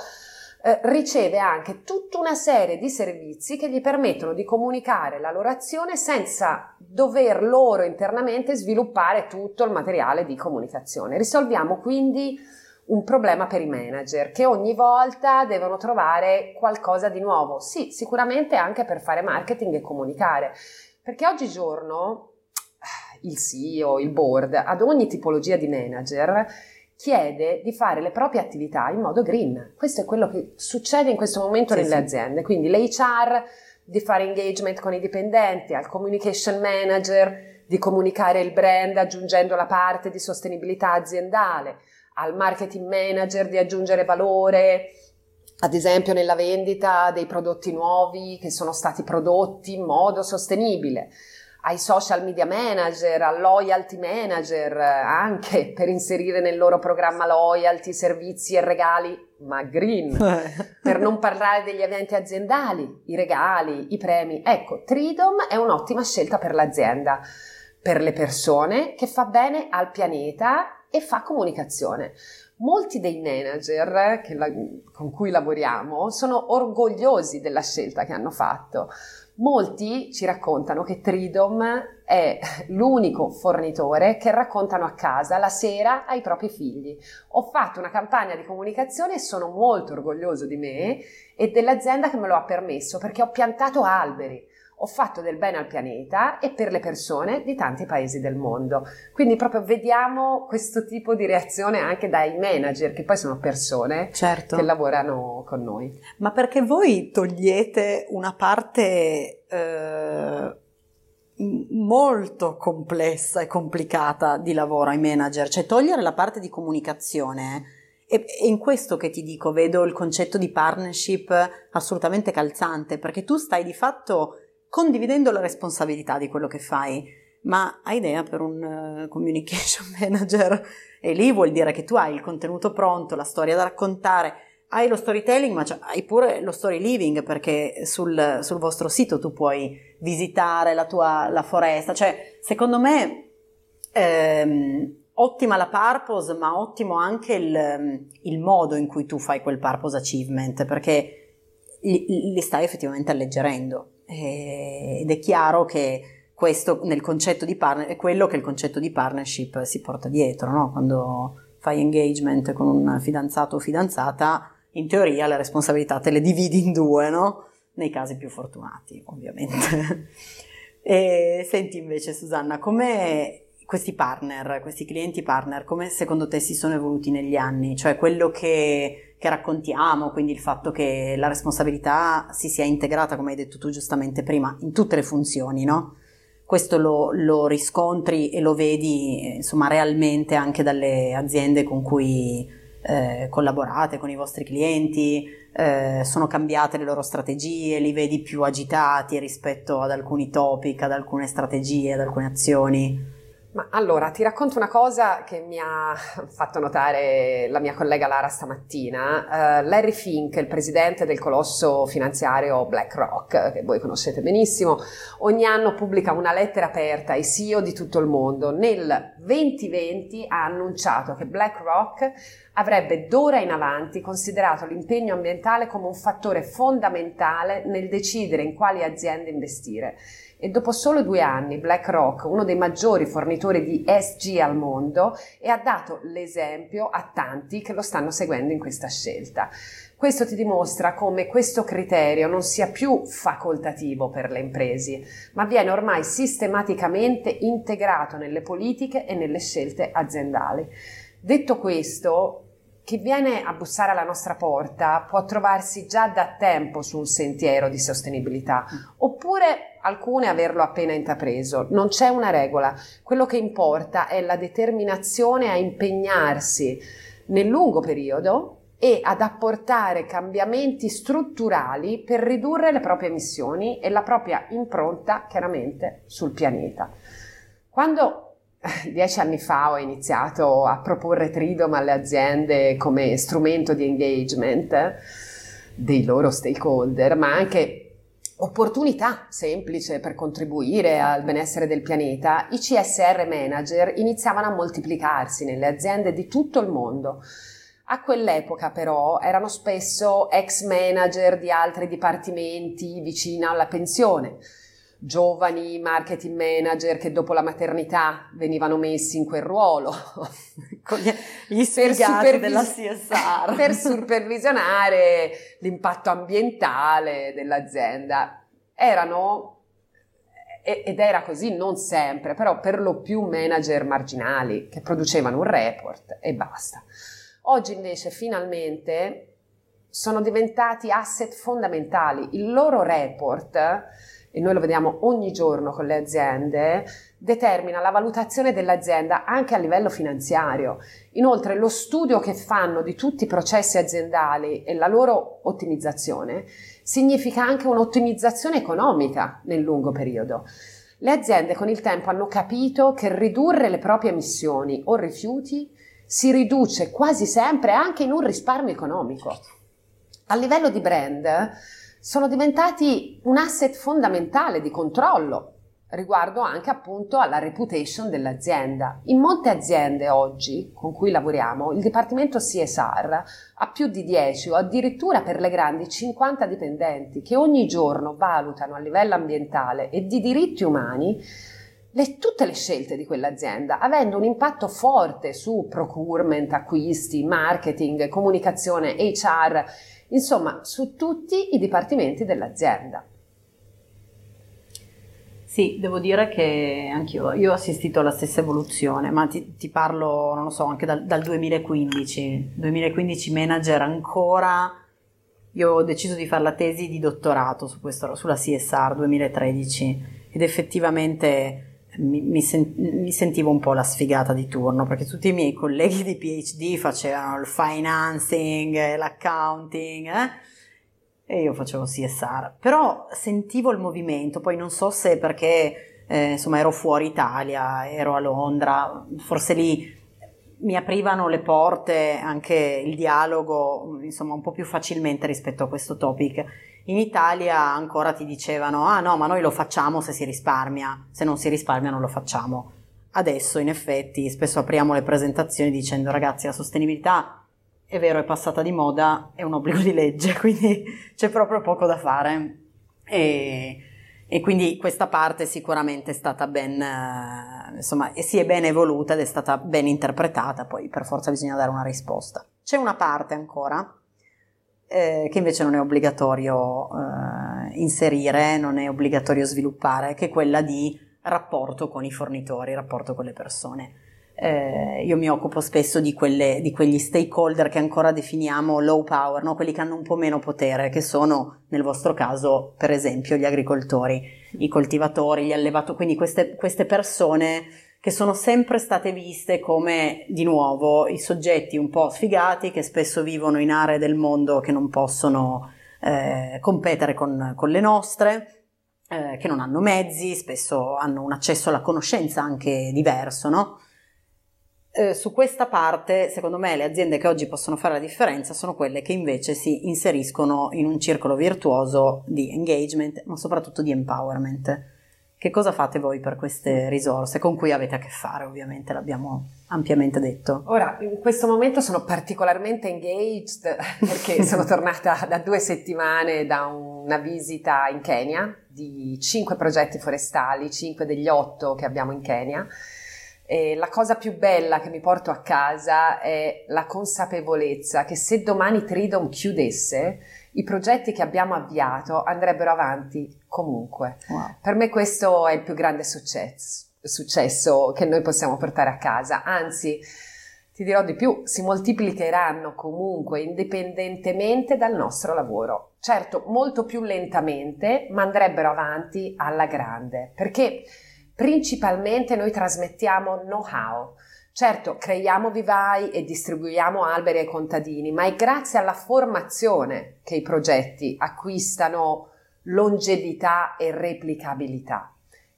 [0.62, 5.48] eh, riceve anche tutta una serie di servizi che gli permettono di comunicare la loro
[5.48, 11.16] azione senza dover loro internamente sviluppare tutto il materiale di comunicazione.
[11.16, 12.38] Risolviamo quindi
[12.86, 17.60] un problema per i manager che ogni volta devono trovare qualcosa di nuovo.
[17.60, 20.52] Sì, sicuramente anche per fare marketing e comunicare,
[21.02, 22.32] perché oggigiorno
[22.80, 26.46] eh, il CEO, il board, ad ogni tipologia di manager
[27.00, 29.72] chiede di fare le proprie attività in modo green.
[29.74, 32.00] Questo è quello che succede in questo momento sì, nelle sì.
[32.02, 32.42] aziende.
[32.42, 33.42] Quindi l'HR
[33.82, 39.64] di fare engagement con i dipendenti, al communication manager di comunicare il brand aggiungendo la
[39.64, 41.78] parte di sostenibilità aziendale,
[42.16, 44.90] al marketing manager di aggiungere valore,
[45.60, 51.08] ad esempio nella vendita dei prodotti nuovi che sono stati prodotti in modo sostenibile
[51.62, 58.54] ai social media manager, al loyalty manager, anche per inserire nel loro programma loyalty, servizi
[58.54, 60.16] e regali, ma green,
[60.82, 64.42] per non parlare degli eventi aziendali, i regali, i premi.
[64.44, 67.20] Ecco, Tridom è un'ottima scelta per l'azienda,
[67.80, 72.12] per le persone, che fa bene al pianeta e fa comunicazione.
[72.56, 73.88] Molti dei manager
[74.34, 74.48] la,
[74.92, 78.88] con cui lavoriamo sono orgogliosi della scelta che hanno fatto
[79.34, 81.64] Molti ci raccontano che Tridom
[82.04, 82.38] è
[82.68, 86.98] l'unico fornitore che raccontano a casa la sera ai propri figli.
[87.28, 90.98] Ho fatto una campagna di comunicazione e sono molto orgoglioso di me
[91.36, 94.46] e dell'azienda che me lo ha permesso perché ho piantato alberi
[94.82, 98.84] ho fatto del bene al pianeta e per le persone di tanti paesi del mondo.
[99.12, 104.56] Quindi proprio vediamo questo tipo di reazione anche dai manager, che poi sono persone certo.
[104.56, 105.92] che lavorano con noi.
[106.18, 110.56] Ma perché voi togliete una parte eh,
[111.70, 117.64] molto complessa e complicata di lavoro ai manager, cioè togliere la parte di comunicazione.
[118.06, 123.36] E, in questo che ti dico, vedo il concetto di partnership assolutamente calzante, perché tu
[123.36, 124.39] stai di fatto
[124.70, 127.18] condividendo la responsabilità di quello che fai.
[127.42, 130.62] Ma hai idea per un uh, communication manager?
[131.00, 134.34] E lì vuol dire che tu hai il contenuto pronto, la storia da raccontare,
[134.68, 139.32] hai lo storytelling, ma hai pure lo story living perché sul, sul vostro sito tu
[139.32, 141.92] puoi visitare la tua la foresta.
[141.92, 143.30] Cioè, secondo me,
[143.92, 149.58] ehm, ottima la purpose, ma ottimo anche il, il, modo in cui tu fai quel
[149.58, 151.20] purpose achievement perché
[151.82, 153.99] li, li stai effettivamente alleggerendo.
[154.10, 156.02] Eh, ed è chiaro che
[156.34, 160.50] questo nel concetto di partner è quello che il concetto di partnership si porta dietro,
[160.50, 160.72] no?
[160.72, 166.64] quando fai engagement con un fidanzato o fidanzata in teoria le responsabilità te le dividi
[166.64, 167.44] in due, no?
[167.74, 170.08] Nei casi più fortunati, ovviamente.
[170.82, 176.74] e senti invece Susanna, come questi partner, questi clienti partner, come secondo te si sono
[176.74, 177.76] evoluti negli anni?
[177.76, 183.32] Cioè quello che, che raccontiamo, quindi il fatto che la responsabilità si sia integrata, come
[183.32, 185.96] hai detto tu giustamente prima, in tutte le funzioni, no?
[186.46, 192.48] Questo lo, lo riscontri e lo vedi insomma realmente anche dalle aziende con cui
[192.80, 198.42] eh, collaborate con i vostri clienti, eh, sono cambiate le loro strategie, li vedi più
[198.42, 203.18] agitati rispetto ad alcuni topic, ad alcune strategie, ad alcune azioni.
[203.52, 205.92] Ma allora ti racconto una cosa che mi ha
[206.30, 209.62] fatto notare la mia collega Lara stamattina.
[209.62, 214.76] Uh, Larry Fink, il presidente del colosso finanziario BlackRock, che voi conoscete benissimo,
[215.18, 218.52] ogni anno pubblica una lettera aperta ai CEO di tutto il mondo.
[218.52, 222.12] Nel 2020 ha annunciato che BlackRock
[222.52, 228.84] avrebbe d'ora in avanti considerato l'impegno ambientale come un fattore fondamentale nel decidere in quali
[228.84, 229.96] aziende investire
[230.40, 235.48] e dopo solo due anni BlackRock, uno dei maggiori fornitori di SG al mondo, e
[235.48, 239.50] ha dato l'esempio a tanti che lo stanno seguendo in questa scelta.
[239.96, 245.02] Questo ti dimostra come questo criterio non sia più facoltativo per le imprese,
[245.34, 250.66] ma viene ormai sistematicamente integrato nelle politiche e nelle scelte aziendali.
[251.20, 252.44] Detto questo,
[252.90, 257.68] chi viene a bussare alla nostra porta può trovarsi già da tempo su un sentiero
[257.68, 261.68] di sostenibilità, oppure alcune averlo appena intrapreso.
[261.70, 262.74] Non c'è una regola,
[263.04, 266.80] quello che importa è la determinazione a impegnarsi
[267.26, 274.02] nel lungo periodo e ad apportare cambiamenti strutturali per ridurre le proprie emissioni e la
[274.02, 276.90] propria impronta chiaramente sul pianeta.
[277.68, 278.29] Quando
[278.92, 284.96] Dieci anni fa ho iniziato a proporre Tridom alle aziende come strumento di engagement
[285.74, 287.86] dei loro stakeholder, ma anche
[288.36, 295.66] opportunità semplice per contribuire al benessere del pianeta, i CSR manager iniziavano a moltiplicarsi nelle
[295.66, 297.22] aziende di tutto il mondo.
[297.84, 304.36] A quell'epoca però erano spesso ex manager di altri dipartimenti vicino alla pensione
[305.02, 309.90] giovani marketing manager che dopo la maternità venivano messi in quel ruolo
[310.84, 318.44] con gli, per, supervis- della CSR per supervisionare l'impatto ambientale dell'azienda.
[318.74, 319.56] Erano
[320.62, 326.18] ed era così non sempre, però per lo più manager marginali che producevano un report
[326.20, 326.84] e basta.
[327.42, 329.36] Oggi invece finalmente
[329.88, 332.28] sono diventati asset fondamentali.
[332.32, 333.88] Il loro report
[334.32, 336.84] e noi lo vediamo ogni giorno con le aziende,
[337.18, 340.78] determina la valutazione dell'azienda anche a livello finanziario.
[341.12, 346.44] Inoltre lo studio che fanno di tutti i processi aziendali e la loro ottimizzazione
[346.82, 350.44] significa anche un'ottimizzazione economica nel lungo periodo.
[350.98, 355.70] Le aziende con il tempo hanno capito che ridurre le proprie emissioni o rifiuti
[356.06, 359.34] si riduce quasi sempre anche in un risparmio economico.
[360.26, 361.26] A livello di brand,
[362.02, 365.56] sono diventati un asset fondamentale di controllo
[365.90, 369.00] riguardo anche appunto alla reputation dell'azienda.
[369.06, 373.22] In molte aziende oggi con cui lavoriamo il dipartimento CSR
[373.54, 378.76] ha più di 10 o addirittura per le grandi 50 dipendenti che ogni giorno valutano
[378.76, 381.22] a livello ambientale e di diritti umani
[381.92, 388.94] le, tutte le scelte di quell'azienda, avendo un impatto forte su procurement, acquisti, marketing, comunicazione,
[388.94, 389.64] HR
[390.10, 393.04] insomma su tutti i dipartimenti dell'azienda.
[395.44, 400.32] Sì, devo dire che anch'io io ho assistito alla stessa evoluzione, ma ti, ti parlo,
[400.34, 402.52] non lo so, anche dal, dal 2015.
[402.54, 404.72] 2015 manager ancora,
[405.52, 410.42] io ho deciso di fare la tesi di dottorato su questo, sulla CSR 2013 ed
[410.42, 411.69] effettivamente
[412.00, 415.52] mi, mi, sen- mi, sentivo un po' la sfigata di turno perché tutti i miei
[415.52, 420.30] colleghi di PhD facevano il financing, l'accounting eh?
[421.26, 422.54] e io facevo CSR.
[422.58, 428.14] Però sentivo il movimento, poi non so se perché eh, insomma ero fuori Italia, ero
[428.14, 429.98] a Londra, forse lì
[430.62, 435.96] mi aprivano le porte anche il dialogo insomma un po' più facilmente rispetto a questo
[435.96, 436.44] topic
[436.90, 441.24] in Italia ancora ti dicevano, ah no, ma noi lo facciamo se si risparmia, se
[441.24, 442.72] non si risparmia non lo facciamo.
[443.12, 447.40] Adesso in effetti spesso apriamo le presentazioni dicendo ragazzi la sostenibilità
[447.90, 450.84] è vero è passata di moda, è un obbligo di legge, quindi
[451.16, 452.58] c'è proprio poco da fare.
[453.04, 453.78] E,
[454.28, 459.20] e quindi questa parte sicuramente è stata ben, eh, insomma, si è ben evoluta ed
[459.20, 462.46] è stata ben interpretata, poi per forza bisogna dare una risposta.
[462.62, 463.99] C'è una parte ancora
[464.92, 470.62] eh, che invece non è obbligatorio eh, inserire, non è obbligatorio sviluppare, che è quella
[470.62, 473.92] di rapporto con i fornitori, rapporto con le persone.
[474.34, 479.44] Eh, io mi occupo spesso di, quelle, di, quegli stakeholder che ancora definiamo low power,
[479.44, 479.54] no?
[479.54, 483.44] quelli che hanno un po' meno potere, che sono nel vostro caso per esempio gli
[483.44, 484.22] agricoltori,
[484.58, 487.62] i coltivatori, gli allevatori, quindi queste, queste persone
[488.00, 493.22] che sono sempre state viste come di nuovo i soggetti un po' sfigati che spesso
[493.22, 498.64] vivono in aree del mondo che non possono eh, competere con, con, le nostre,
[499.06, 503.78] eh, che non hanno mezzi, spesso hanno un accesso alla conoscenza anche diverso, no?
[504.92, 508.74] Eh, su questa parte, secondo me, le aziende che oggi possono fare la differenza sono
[508.74, 514.99] quelle che invece si inseriscono in un circolo virtuoso di engagement, ma soprattutto di empowerment.
[515.40, 518.44] Che cosa fate voi per queste risorse con cui avete a che fare?
[518.44, 520.64] Ovviamente l'abbiamo ampiamente detto.
[520.66, 523.74] Ora, in questo momento sono particolarmente engaged
[524.06, 530.70] perché sono tornata da due settimane da una visita in Kenya di cinque progetti forestali,
[530.70, 532.66] cinque degli otto che abbiamo in Kenya.
[533.46, 538.42] E la cosa più bella che mi porto a casa è la consapevolezza che se
[538.42, 540.18] domani Tridom chiudesse,
[540.52, 544.18] i progetti che abbiamo avviato andrebbero avanti comunque.
[544.28, 544.56] Wow.
[544.60, 549.42] Per me questo è il più grande successo, successo che noi possiamo portare a casa,
[549.44, 550.00] anzi
[550.72, 555.92] ti dirò di più, si moltiplicheranno comunque indipendentemente dal nostro lavoro.
[556.00, 560.82] Certo, molto più lentamente, ma andrebbero avanti alla grande, perché
[561.34, 564.14] principalmente noi trasmettiamo know-how,
[564.52, 570.42] Certo, creiamo vivai e distribuiamo alberi ai contadini, ma è grazie alla formazione che i
[570.42, 572.28] progetti acquistano
[572.64, 575.14] longevità e replicabilità.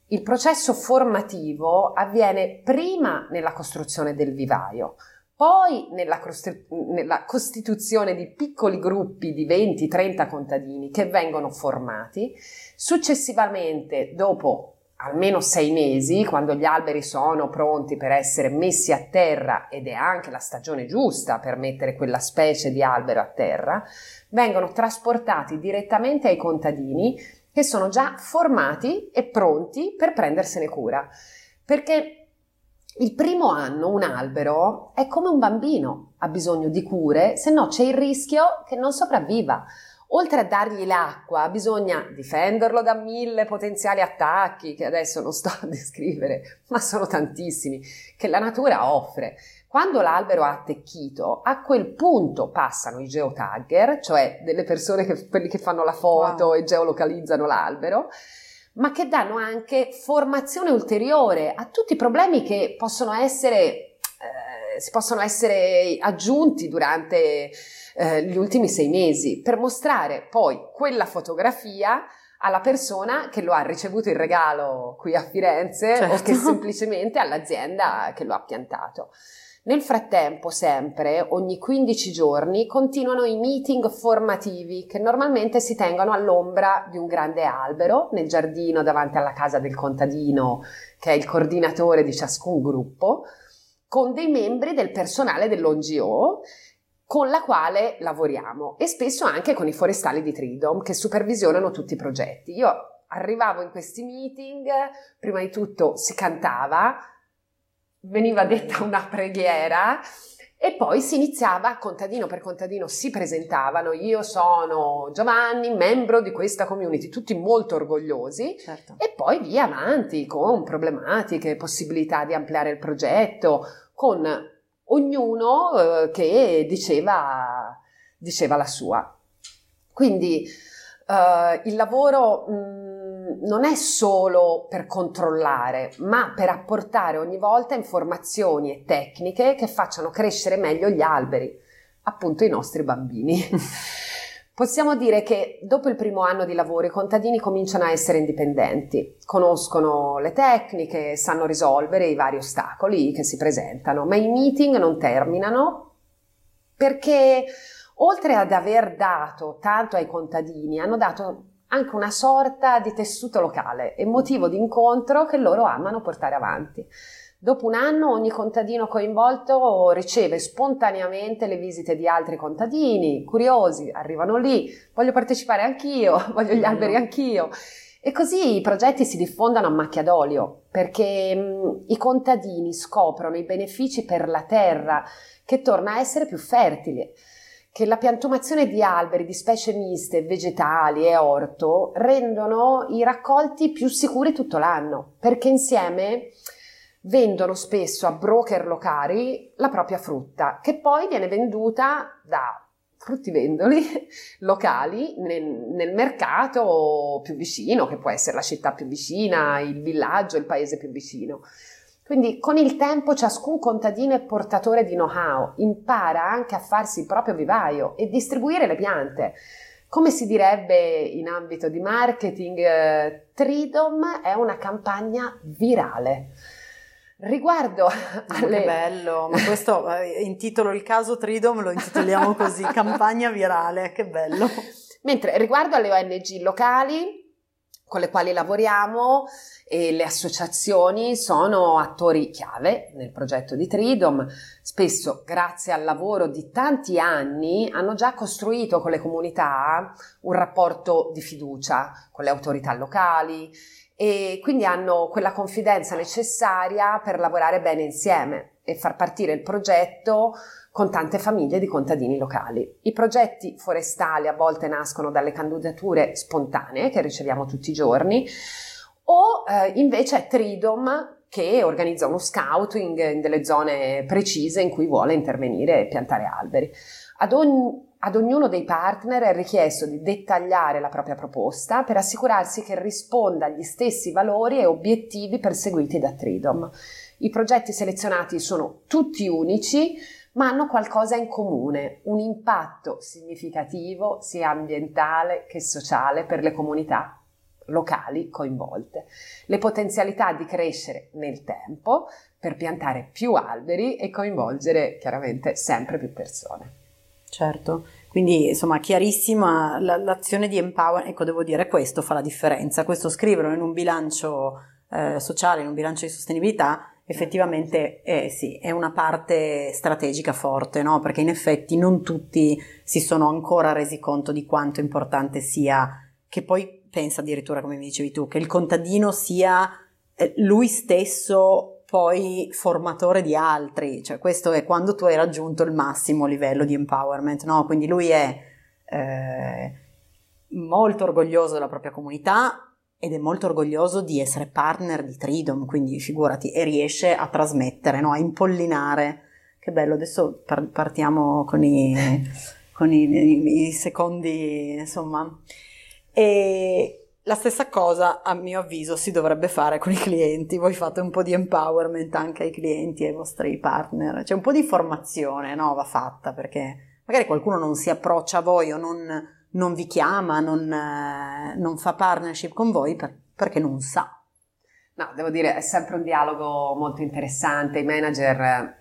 [0.09, 4.97] Il processo formativo avviene prima nella costruzione del vivaio,
[5.35, 12.33] poi nella, costru- nella, costituzione di piccoli gruppi di 20-30 contadini che vengono formati,
[12.77, 19.69] successivamente dopo almeno sei mesi, quando gli alberi sono pronti per essere messi a terra
[19.69, 23.83] ed è anche la stagione giusta per mettere quella specie di albero a terra,
[24.29, 27.17] vengono trasportati direttamente ai contadini
[27.53, 31.09] che sono già formati e pronti per prendersene cura.
[31.65, 32.29] Perché
[32.99, 37.67] il primo anno un albero è come un bambino, ha bisogno di cure, se no
[37.67, 39.65] c'è il rischio che non sopravviva.
[40.15, 45.67] Oltre a dargli l'acqua, bisogna difenderlo da mille potenziali attacchi che adesso non sto a
[45.67, 47.81] descrivere, ma sono tantissimi,
[48.19, 49.37] che la natura offre.
[49.67, 55.49] Quando l'albero ha attecchito, a quel punto passano i geotagger, cioè delle persone che, quelli
[55.49, 56.55] che fanno la foto wow.
[56.57, 58.09] e geolocalizzano l'albero,
[58.75, 63.92] ma che danno anche formazione ulteriore a tutti i problemi che possono essere,
[64.79, 67.51] si possono essere aggiunti durante
[67.95, 72.03] eh, gli ultimi sei mesi per mostrare poi quella fotografia
[72.39, 76.15] alla persona che lo ha ricevuto in regalo qui a Firenze certo.
[76.15, 79.11] o che semplicemente all'azienda che lo ha piantato.
[79.65, 86.89] Nel frattempo, sempre, ogni 15 giorni, continuano i meeting formativi che normalmente si tengono all'ombra
[86.91, 90.63] di un grande albero nel giardino davanti alla casa del contadino,
[90.99, 93.23] che è il coordinatore di ciascun gruppo,
[93.93, 96.41] con dei membri del personale dell'ONGO
[97.05, 101.93] con la quale lavoriamo e spesso anche con i forestali di Tridom che supervisionano tutti
[101.93, 102.57] i progetti.
[102.57, 102.73] Io
[103.09, 104.67] arrivavo in questi meeting,
[105.21, 107.01] prima di tutto si cantava,
[108.05, 110.01] veniva detta una preghiera
[110.65, 116.67] e poi si iniziava contadino per contadino, si presentavano, io sono Giovanni, membro di questa
[116.67, 118.95] community, tutti molto orgogliosi certo.
[118.97, 123.67] e poi via avanti con problematiche, possibilità di ampliare il progetto,
[124.03, 124.27] con
[124.87, 127.79] ognuno eh, che diceva,
[128.19, 129.17] diceva, la sua.
[129.93, 137.39] Quindi eh, il lavoro mh, mm, non è solo per controllare, ma per apportare ogni
[137.39, 141.57] volta informazioni e tecniche che facciano crescere meglio gli alberi,
[142.03, 143.41] appunto i nostri bambini.
[144.63, 149.17] Possiamo dire che dopo il primo anno di lavoro i contadini cominciano a essere indipendenti,
[149.25, 155.01] conoscono le tecniche, sanno risolvere i vari ostacoli che si presentano, ma i meeting non
[155.01, 155.95] terminano
[156.77, 157.45] perché
[157.95, 163.97] oltre ad aver dato tanto ai contadini, hanno dato anche una sorta di tessuto locale
[163.97, 166.87] e motivo di incontro che loro amano portare avanti.
[167.45, 174.37] Dopo un anno ogni contadino coinvolto riceve spontaneamente le visite di altri contadini, curiosi, arrivano
[174.37, 177.49] lì, voglio partecipare anch'io, voglio gli alberi anch'io.
[178.01, 183.43] E così i progetti si diffondono a macchia d'olio, perché mh, i contadini scoprono i
[183.43, 185.03] benefici per la terra,
[185.45, 187.15] che torna a essere più fertile,
[187.73, 193.89] che la piantumazione di alberi di specie miste, vegetali e orto rendono i raccolti più
[193.89, 196.29] sicuri tutto l'anno, perché insieme
[197.03, 203.83] vendono spesso a broker locali la propria frutta, che poi viene venduta da fruttivendoli
[204.41, 210.37] locali nel, nel, mercato più vicino, che può essere la città più vicina, il villaggio,
[210.37, 211.41] il paese più vicino.
[212.05, 217.07] Quindi con il tempo ciascun contadino è portatore di know-how, impara anche a farsi il
[217.07, 219.35] proprio vivaio e distribuire le piante.
[219.89, 226.31] Come si direbbe in ambito di marketing, eh, Tridom è una campagna virale.
[227.25, 228.59] Riguardo alle...
[228.59, 234.09] Che bello, ma questo eh, intitolo il caso Tridom, lo intitoliamo così, campagna virale, che
[234.09, 234.49] bello.
[235.03, 237.21] Mentre riguardo alle ONG locali
[237.87, 239.27] con le quali lavoriamo
[239.69, 244.27] e le associazioni sono attori chiave nel progetto di Tridom,
[244.61, 249.93] spesso grazie al lavoro di tanti anni hanno già costruito con le comunità
[250.23, 253.51] un rapporto di fiducia con le autorità locali
[254.03, 260.33] e quindi hanno quella confidenza necessaria per lavorare bene insieme e far partire il progetto
[260.73, 262.81] con tante famiglie di contadini locali.
[262.83, 268.27] I progetti forestali a volte nascono dalle candidature spontanee che riceviamo tutti i giorni
[269.05, 274.89] o eh, invece è Tridom che organizza uno scouting in delle zone precise in cui
[274.89, 276.69] vuole intervenire e piantare alberi.
[277.19, 282.63] Ad ogni ad ognuno dei partner è richiesto di dettagliare la propria proposta per assicurarsi
[282.65, 286.69] che risponda agli stessi valori e obiettivi perseguiti da Tridom.
[287.19, 289.95] I progetti selezionati sono tutti unici,
[290.33, 297.21] ma hanno qualcosa in comune, un impatto significativo sia ambientale che sociale per le comunità
[297.67, 299.07] locali coinvolte,
[299.47, 306.13] le potenzialità di crescere nel tempo per piantare più alberi e coinvolgere chiaramente sempre più
[306.13, 306.81] persone.
[307.33, 313.09] Certo, quindi insomma chiarissima l'azione di empower, ecco devo dire questo fa la differenza, questo
[313.09, 314.61] scriverlo in un bilancio
[314.91, 320.83] eh, sociale, in un bilancio di sostenibilità effettivamente eh, sì, è una parte strategica forte,
[320.83, 321.01] no?
[321.01, 325.89] perché in effetti non tutti si sono ancora resi conto di quanto importante sia,
[326.29, 329.71] che poi pensa addirittura come mi dicevi tu, che il contadino sia
[330.15, 335.73] eh, lui stesso poi formatore di altri, cioè questo è quando tu hai raggiunto il
[335.73, 337.67] massimo livello di empowerment, no?
[337.67, 338.35] Quindi lui è
[338.87, 339.73] eh,
[340.57, 346.01] molto orgoglioso della propria comunità ed è molto orgoglioso di essere partner di Tridom, quindi
[346.01, 348.13] figurati, e riesce a trasmettere, no?
[348.13, 349.25] a impollinare.
[349.59, 351.95] Che bello, adesso par- partiamo con i,
[352.73, 355.31] con i, i, i secondi, insomma.
[356.11, 360.59] E, la stessa cosa, a mio avviso, si dovrebbe fare con i clienti.
[360.59, 364.25] Voi fate un po' di empowerment anche ai clienti e ai vostri partner.
[364.25, 365.75] C'è un po' di formazione, no?
[365.75, 370.41] Va fatta perché magari qualcuno non si approccia a voi o non, non vi chiama,
[370.41, 374.21] non, eh, non, fa partnership con voi per, perché non sa.
[374.95, 377.79] No, devo dire, è sempre un dialogo molto interessante.
[377.79, 378.81] I manager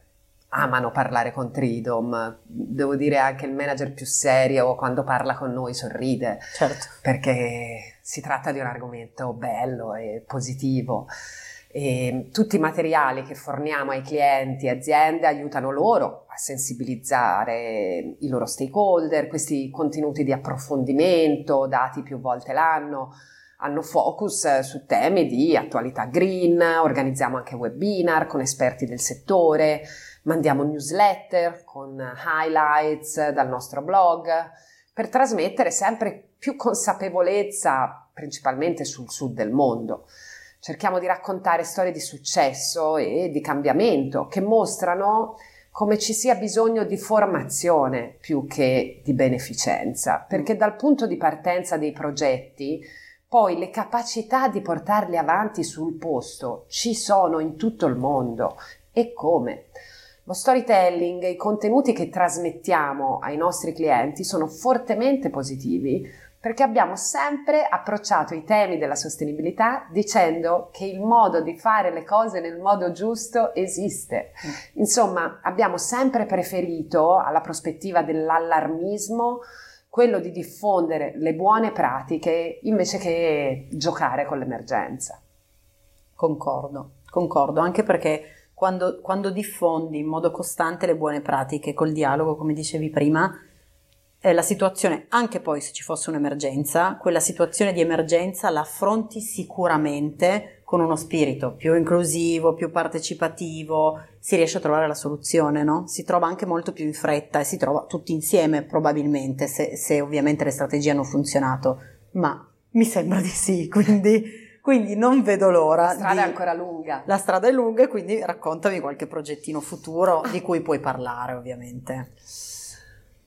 [0.50, 2.40] amano parlare con Tridom.
[2.44, 6.40] Devo dire anche il manager più serio quando parla con noi sorride.
[6.54, 6.88] Certo.
[7.02, 11.08] Perché si tratta di un argomento bello e positivo.
[11.70, 18.28] E tutti i materiali che forniamo ai clienti e aziende aiutano loro a sensibilizzare i
[18.28, 23.14] loro stakeholder, questi contenuti di approfondimento dati più volte l'anno
[23.60, 29.84] hanno focus su temi di attualità green, organizziamo anche webinar con esperti del settore,
[30.24, 34.28] mandiamo newsletter con highlights dal nostro blog
[34.94, 40.08] per trasmettere sempre più consapevolezza, principalmente sul sud del mondo.
[40.60, 45.38] Cerchiamo di raccontare storie di successo e di cambiamento che mostrano
[45.72, 51.78] come ci sia bisogno di formazione più che di beneficenza, perché dal punto di partenza
[51.78, 52.82] dei progetti
[53.28, 58.58] poi le capacità di portarli avanti sul posto ci sono in tutto il mondo
[58.92, 59.68] e come?
[60.26, 66.06] Lo storytelling, i contenuti che trasmettiamo ai nostri clienti sono fortemente positivi
[66.42, 72.04] perché abbiamo sempre approcciato i temi della sostenibilità dicendo che il modo di fare le
[72.04, 74.32] cose nel modo giusto esiste.
[74.48, 74.80] Mm.
[74.80, 79.42] Insomma, abbiamo sempre preferito alla prospettiva dell'allarmismo
[79.88, 85.22] quello di diffondere le buone pratiche invece che giocare con l'emergenza.
[86.16, 92.36] Concordo, concordo, anche perché quando, quando diffondi in modo costante le buone pratiche col dialogo,
[92.36, 93.32] come dicevi prima,
[94.24, 99.20] eh, la situazione, anche poi se ci fosse un'emergenza, quella situazione di emergenza la affronti
[99.20, 105.88] sicuramente con uno spirito più inclusivo, più partecipativo, si riesce a trovare la soluzione, no?
[105.88, 110.00] Si trova anche molto più in fretta e si trova tutti insieme probabilmente, se, se
[110.00, 114.24] ovviamente le strategie hanno funzionato, ma mi sembra di sì, quindi,
[114.62, 115.88] quindi non vedo l'ora.
[115.88, 116.20] La strada di...
[116.20, 117.02] è ancora lunga.
[117.06, 122.12] La strada è lunga, quindi raccontami qualche progettino futuro di cui puoi parlare ovviamente.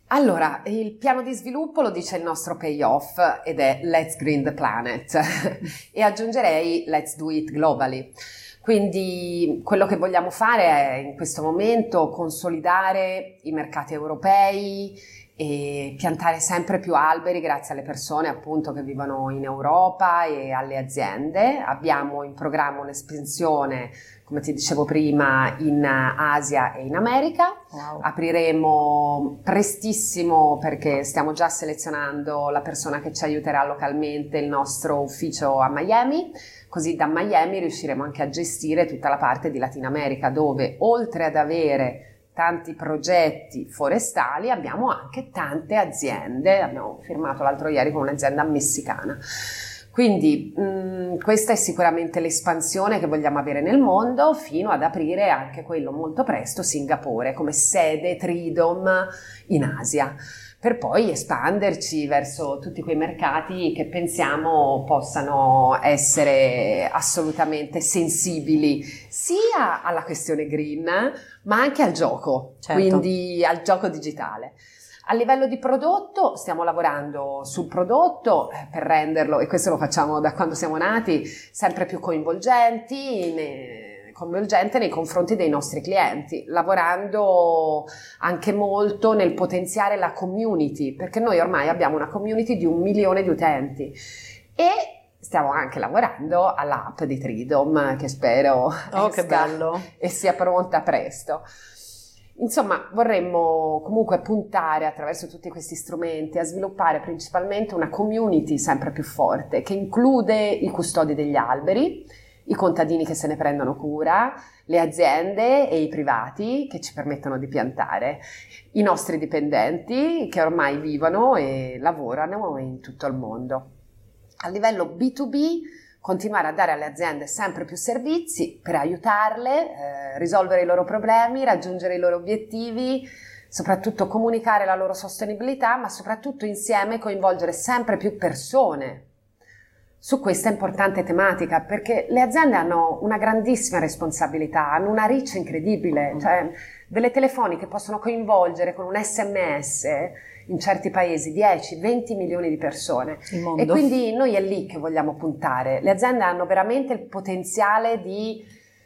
[0.08, 4.52] Allora, il piano di sviluppo lo dice il nostro payoff ed è Let's Green the
[4.52, 5.18] Planet
[5.90, 8.12] e aggiungerei Let's Do It Globally.
[8.60, 14.98] Quindi quello che vogliamo fare è in questo momento consolidare i mercati europei
[15.36, 20.76] e piantare sempre più alberi grazie alle persone appunto che vivono in Europa e alle
[20.76, 21.58] aziende.
[21.58, 23.90] Abbiamo in programma un'espansione
[24.24, 27.54] come ti dicevo prima, in Asia e in America.
[27.70, 28.00] Wow.
[28.00, 35.60] Apriremo prestissimo perché stiamo già selezionando la persona che ci aiuterà localmente il nostro ufficio
[35.60, 36.32] a Miami.
[36.68, 41.26] Così da Miami riusciremo anche a gestire tutta la parte di Latina America dove oltre
[41.26, 46.60] ad avere tanti progetti forestali abbiamo anche tante aziende.
[46.62, 49.18] Abbiamo firmato l'altro ieri con un'azienda messicana.
[49.94, 55.30] Quindi mh, mm, questa è sicuramente l'espansione che vogliamo avere nel mondo fino ad aprire
[55.30, 59.06] anche quello molto presto Singapore come sede Tridom
[59.46, 60.16] in Asia
[60.58, 70.02] per poi espanderci verso tutti quei mercati che pensiamo possano essere assolutamente sensibili sia alla
[70.02, 70.90] questione green
[71.42, 72.80] ma anche al gioco, certo.
[72.80, 74.54] quindi al gioco digitale.
[75.06, 80.18] A livello di prodotto stiamo lavorando sul prodotto eh, per renderlo, e questo lo facciamo
[80.18, 83.32] da quando siamo nati, sempre più coinvolgenti.
[83.34, 87.84] Ne, coinvolgente nei confronti dei nostri clienti, lavorando
[88.20, 93.22] anche molto nel potenziare la community, perché noi ormai abbiamo una community di un milione
[93.22, 93.92] di utenti
[94.54, 94.70] e
[95.18, 99.80] stiamo anche lavorando all'app di Tridom che spero oh, che bello.
[99.98, 101.42] e sia pronta presto.
[102.36, 109.04] Insomma, vorremmo comunque puntare attraverso tutti questi strumenti a sviluppare principalmente una community sempre più
[109.04, 112.04] forte che include i custodi degli alberi,
[112.46, 114.34] i contadini che se ne prendono cura,
[114.66, 118.18] le aziende e i privati che ci permettono di piantare,
[118.72, 123.70] i nostri dipendenti che ormai vivono e lavorano in tutto il mondo.
[124.38, 125.60] A livello B2B
[126.04, 131.44] continuare a dare alle aziende sempre più servizi per aiutarle, eh, risolvere i loro problemi,
[131.44, 133.08] raggiungere i loro obiettivi,
[133.48, 139.04] soprattutto comunicare la loro sostenibilità, ma soprattutto insieme coinvolgere sempre più persone
[139.98, 146.16] su questa importante tematica, perché le aziende hanno una grandissima responsabilità, hanno una riccia incredibile,
[146.20, 146.50] cioè
[146.86, 149.86] delle telefoni che possono coinvolgere con un sms
[150.46, 153.18] in certi paesi 10-20 milioni di persone.
[153.56, 155.80] E quindi noi è lì che vogliamo puntare.
[155.80, 158.44] Le aziende hanno veramente il potenziale di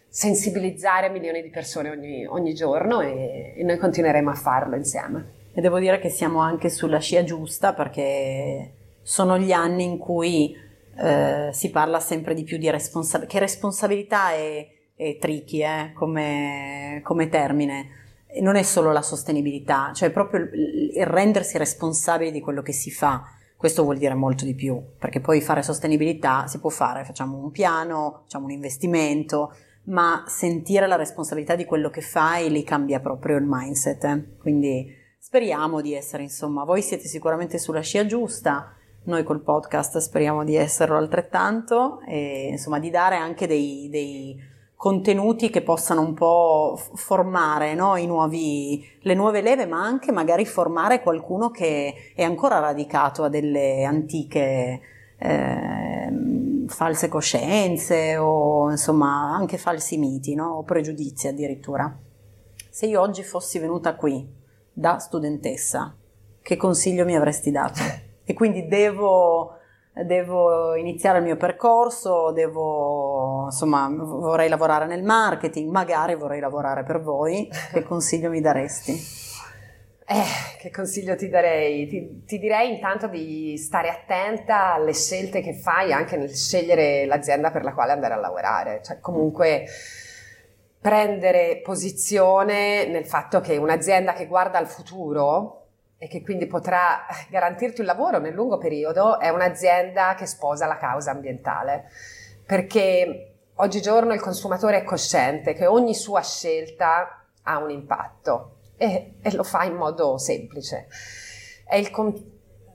[0.09, 5.37] sensibilizzare milioni di persone ogni, ogni giorno e, e noi continueremo a farlo insieme.
[5.53, 10.55] E devo dire che siamo anche sulla scia giusta perché sono gli anni in cui
[10.97, 17.01] eh, si parla sempre di più di responsabilità, che responsabilità è, è tricky eh, come,
[17.03, 17.98] come termine
[18.41, 23.25] non è solo la sostenibilità, cioè proprio il, rendersi responsabili di quello che si fa.
[23.57, 27.51] Questo vuol dire molto di più, perché poi fare sostenibilità si può fare, facciamo un
[27.51, 29.53] piano, facciamo un investimento,
[29.85, 34.05] ma sentire la responsabilità di quello che fai li cambia proprio il mindset.
[34.05, 34.37] Eh?
[34.39, 38.75] Quindi speriamo di essere, insomma, voi siete sicuramente sulla scia giusta,
[39.05, 44.37] noi col podcast speriamo di esserlo altrettanto e insomma di dare anche dei, dei
[44.79, 47.97] contenuti che possano un po' formare no?
[47.97, 53.83] nuovi, le nuove leve, ma anche magari formare qualcuno che è ancora radicato a delle
[53.83, 54.81] antiche
[55.19, 56.13] eh,
[56.69, 60.59] false coscienze o insomma anche falsi miti no?
[60.59, 61.99] o pregiudizi addirittura.
[62.71, 64.25] Se io oggi fossi venuta qui
[64.73, 65.93] da studentessa,
[66.41, 67.81] che consiglio mi avresti dato?
[68.29, 69.59] E quindi devo
[70.05, 73.18] devo iniziare il mio percorso, devo,
[73.49, 79.27] insomma, vorrei lavorare nel marketing, magari vorrei lavorare per voi, che consiglio mi daresti?
[80.11, 81.87] Eh, che consiglio ti darei?
[81.87, 87.51] Ti, ti, direi intanto di stare attenta alle scelte che fai anche nel scegliere l'azienda
[87.51, 89.67] per la quale andare a lavorare, cioè comunque
[90.81, 95.67] prendere posizione nel fatto che un'azienda che guarda al futuro
[95.99, 100.77] e che quindi potrà garantirti un lavoro nel lungo periodo è un'azienda che sposa la
[100.77, 101.91] causa ambientale,
[102.47, 103.28] perché
[103.61, 109.43] oggigiorno il consumatore è cosciente che ogni sua scelta ha un impatto e, e lo
[109.43, 110.89] fa in modo semplice.
[111.73, 111.91] Il,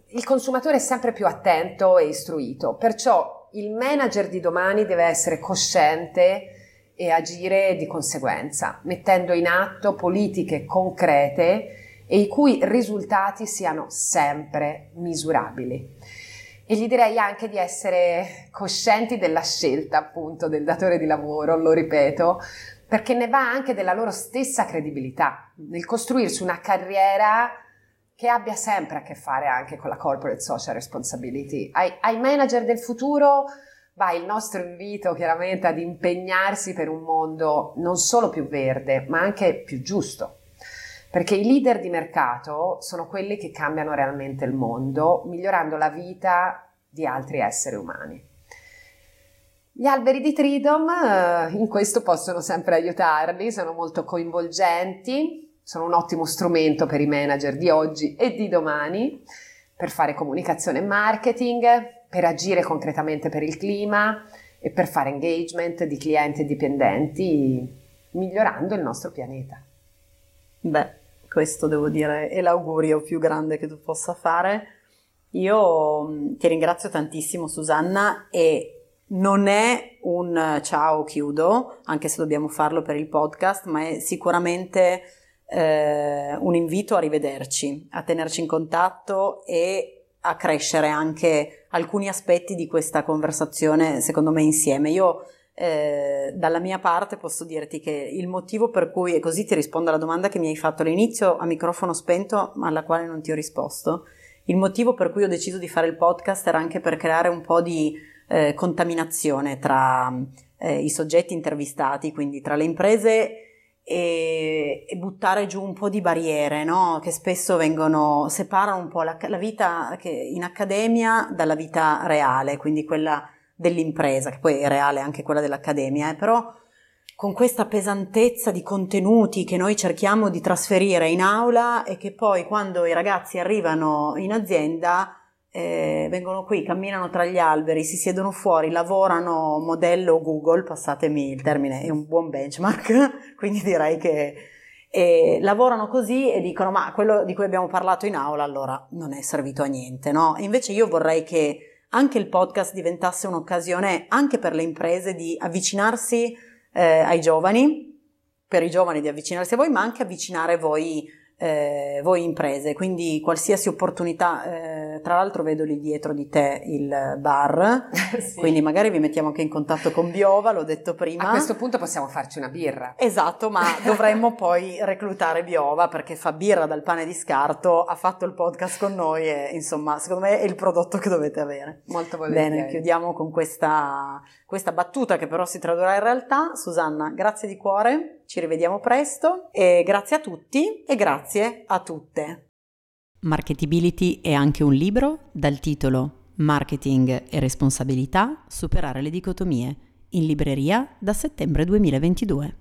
[0.07, 5.39] il consumatore è sempre più attento e istruito, perciò il manager di domani deve essere
[5.39, 6.47] cosciente
[6.95, 14.89] e agire di conseguenza, mettendo in atto politiche concrete e i cui risultati siano sempre
[14.95, 15.97] misurabili.
[16.65, 21.73] E gli direi anche di essere coscienti della scelta appunto del datore di lavoro, lo
[21.73, 22.39] ripeto,
[22.87, 27.51] perché ne va anche della loro stessa credibilità, nel costruirsi una carriera
[28.15, 31.69] che abbia sempre a che fare anche con la corporate social responsibility.
[31.73, 33.45] Ai, ai manager del futuro
[33.95, 39.19] va il nostro invito chiaramente ad impegnarsi per un mondo non solo più verde, ma
[39.19, 40.37] anche più giusto.
[41.13, 46.67] Perché i leader di mercato sono quelli che cambiano realmente il mondo, migliorando la vita
[46.89, 48.19] di altri esseri umani.
[49.71, 55.93] Gli alberi di Tridom eh, in questo possono sempre aiutarli, sono molto coinvolgenti, sono un
[55.93, 59.23] ottimo strumento per i manager di oggi e di domani,
[59.77, 61.63] per fare comunicazione e marketing,
[62.09, 64.25] per agire concretamente per il clima
[64.57, 67.71] e per fare engagement di clienti e dipendenti,
[68.13, 69.61] migliorando il nostro pianeta.
[70.59, 71.01] Beh,
[71.33, 74.67] questo devo dire è l'augurio più grande che tu possa fare.
[75.31, 82.47] Io mm, ti ringrazio tantissimo Susanna e non è un ciao chiudo, anche se dobbiamo
[82.47, 85.01] farlo per il podcast, ma è sicuramente
[85.47, 92.53] eh, un invito a rivederci, a tenerci in contatto e a crescere anche alcuni aspetti
[92.53, 94.91] di questa conversazione, secondo me, insieme.
[94.91, 95.25] Io
[95.55, 99.89] eh, dalla mia parte posso dirti che il motivo per cui, e così ti rispondo
[99.89, 103.31] alla domanda che mi hai fatto all'inizio a microfono spento, ma alla quale non ti
[103.31, 104.05] ho risposto,
[104.45, 107.41] il motivo per cui ho deciso di fare il podcast era anche per creare un
[107.41, 107.95] po' di
[108.27, 110.11] eh, contaminazione tra
[110.57, 113.37] eh, i soggetti intervistati, quindi tra le imprese
[113.83, 116.99] e, e, buttare giù un po' di barriere, no?
[117.01, 122.85] che spesso vengono, separano un po' la, la vita in accademia dalla vita reale, quindi
[122.85, 123.29] quella
[123.63, 126.43] dell'impresa, che poi è reale anche quella dell'accademia, eh, però
[127.15, 132.45] con questa pesantezza di contenuti che noi cerchiamo di trasferire in aula e che poi
[132.45, 135.17] quando i ragazzi arrivano in azienda
[135.49, 141.41] eh, vengono qui, camminano tra gli alberi, si siedono fuori, lavorano modello Google, passatemi il
[141.43, 144.33] termine, è un buon benchmark, quindi direi che
[144.89, 149.13] eh, lavorano così e dicono ma quello di cui abbiamo parlato in aula allora non
[149.13, 150.35] è servito a niente, no?
[150.39, 156.35] Invece io vorrei che anche il podcast diventasse un'occasione anche per le imprese di avvicinarsi
[156.73, 157.91] eh, ai giovani,
[158.47, 161.07] per i giovani di avvicinarsi a voi, ma anche avvicinare voi
[161.37, 167.17] eh, voi imprese, quindi qualsiasi opportunità, eh, tra l'altro vedo lì dietro di te il
[167.19, 168.39] bar, sì.
[168.39, 171.23] quindi magari vi mettiamo anche in contatto con Biova, l'ho detto prima.
[171.23, 172.95] A questo punto possiamo farci una birra.
[172.97, 178.25] Esatto, ma dovremmo poi reclutare Biova perché fa birra dal pane di scarto, ha fatto
[178.25, 181.81] il podcast con noi e insomma secondo me è il prodotto che dovete avere.
[181.87, 182.55] Molto volentieri.
[182.55, 186.51] Bene, chiudiamo con questa, questa battuta che però si tradurrà in realtà.
[186.55, 192.53] Susanna, grazie di cuore ci rivediamo presto e grazie a tutti e grazie a tutte.
[193.19, 199.75] Marketability è anche un libro dal titolo Marketing e responsabilità, superare le dicotomie,
[200.09, 202.55] in libreria da settembre 2022.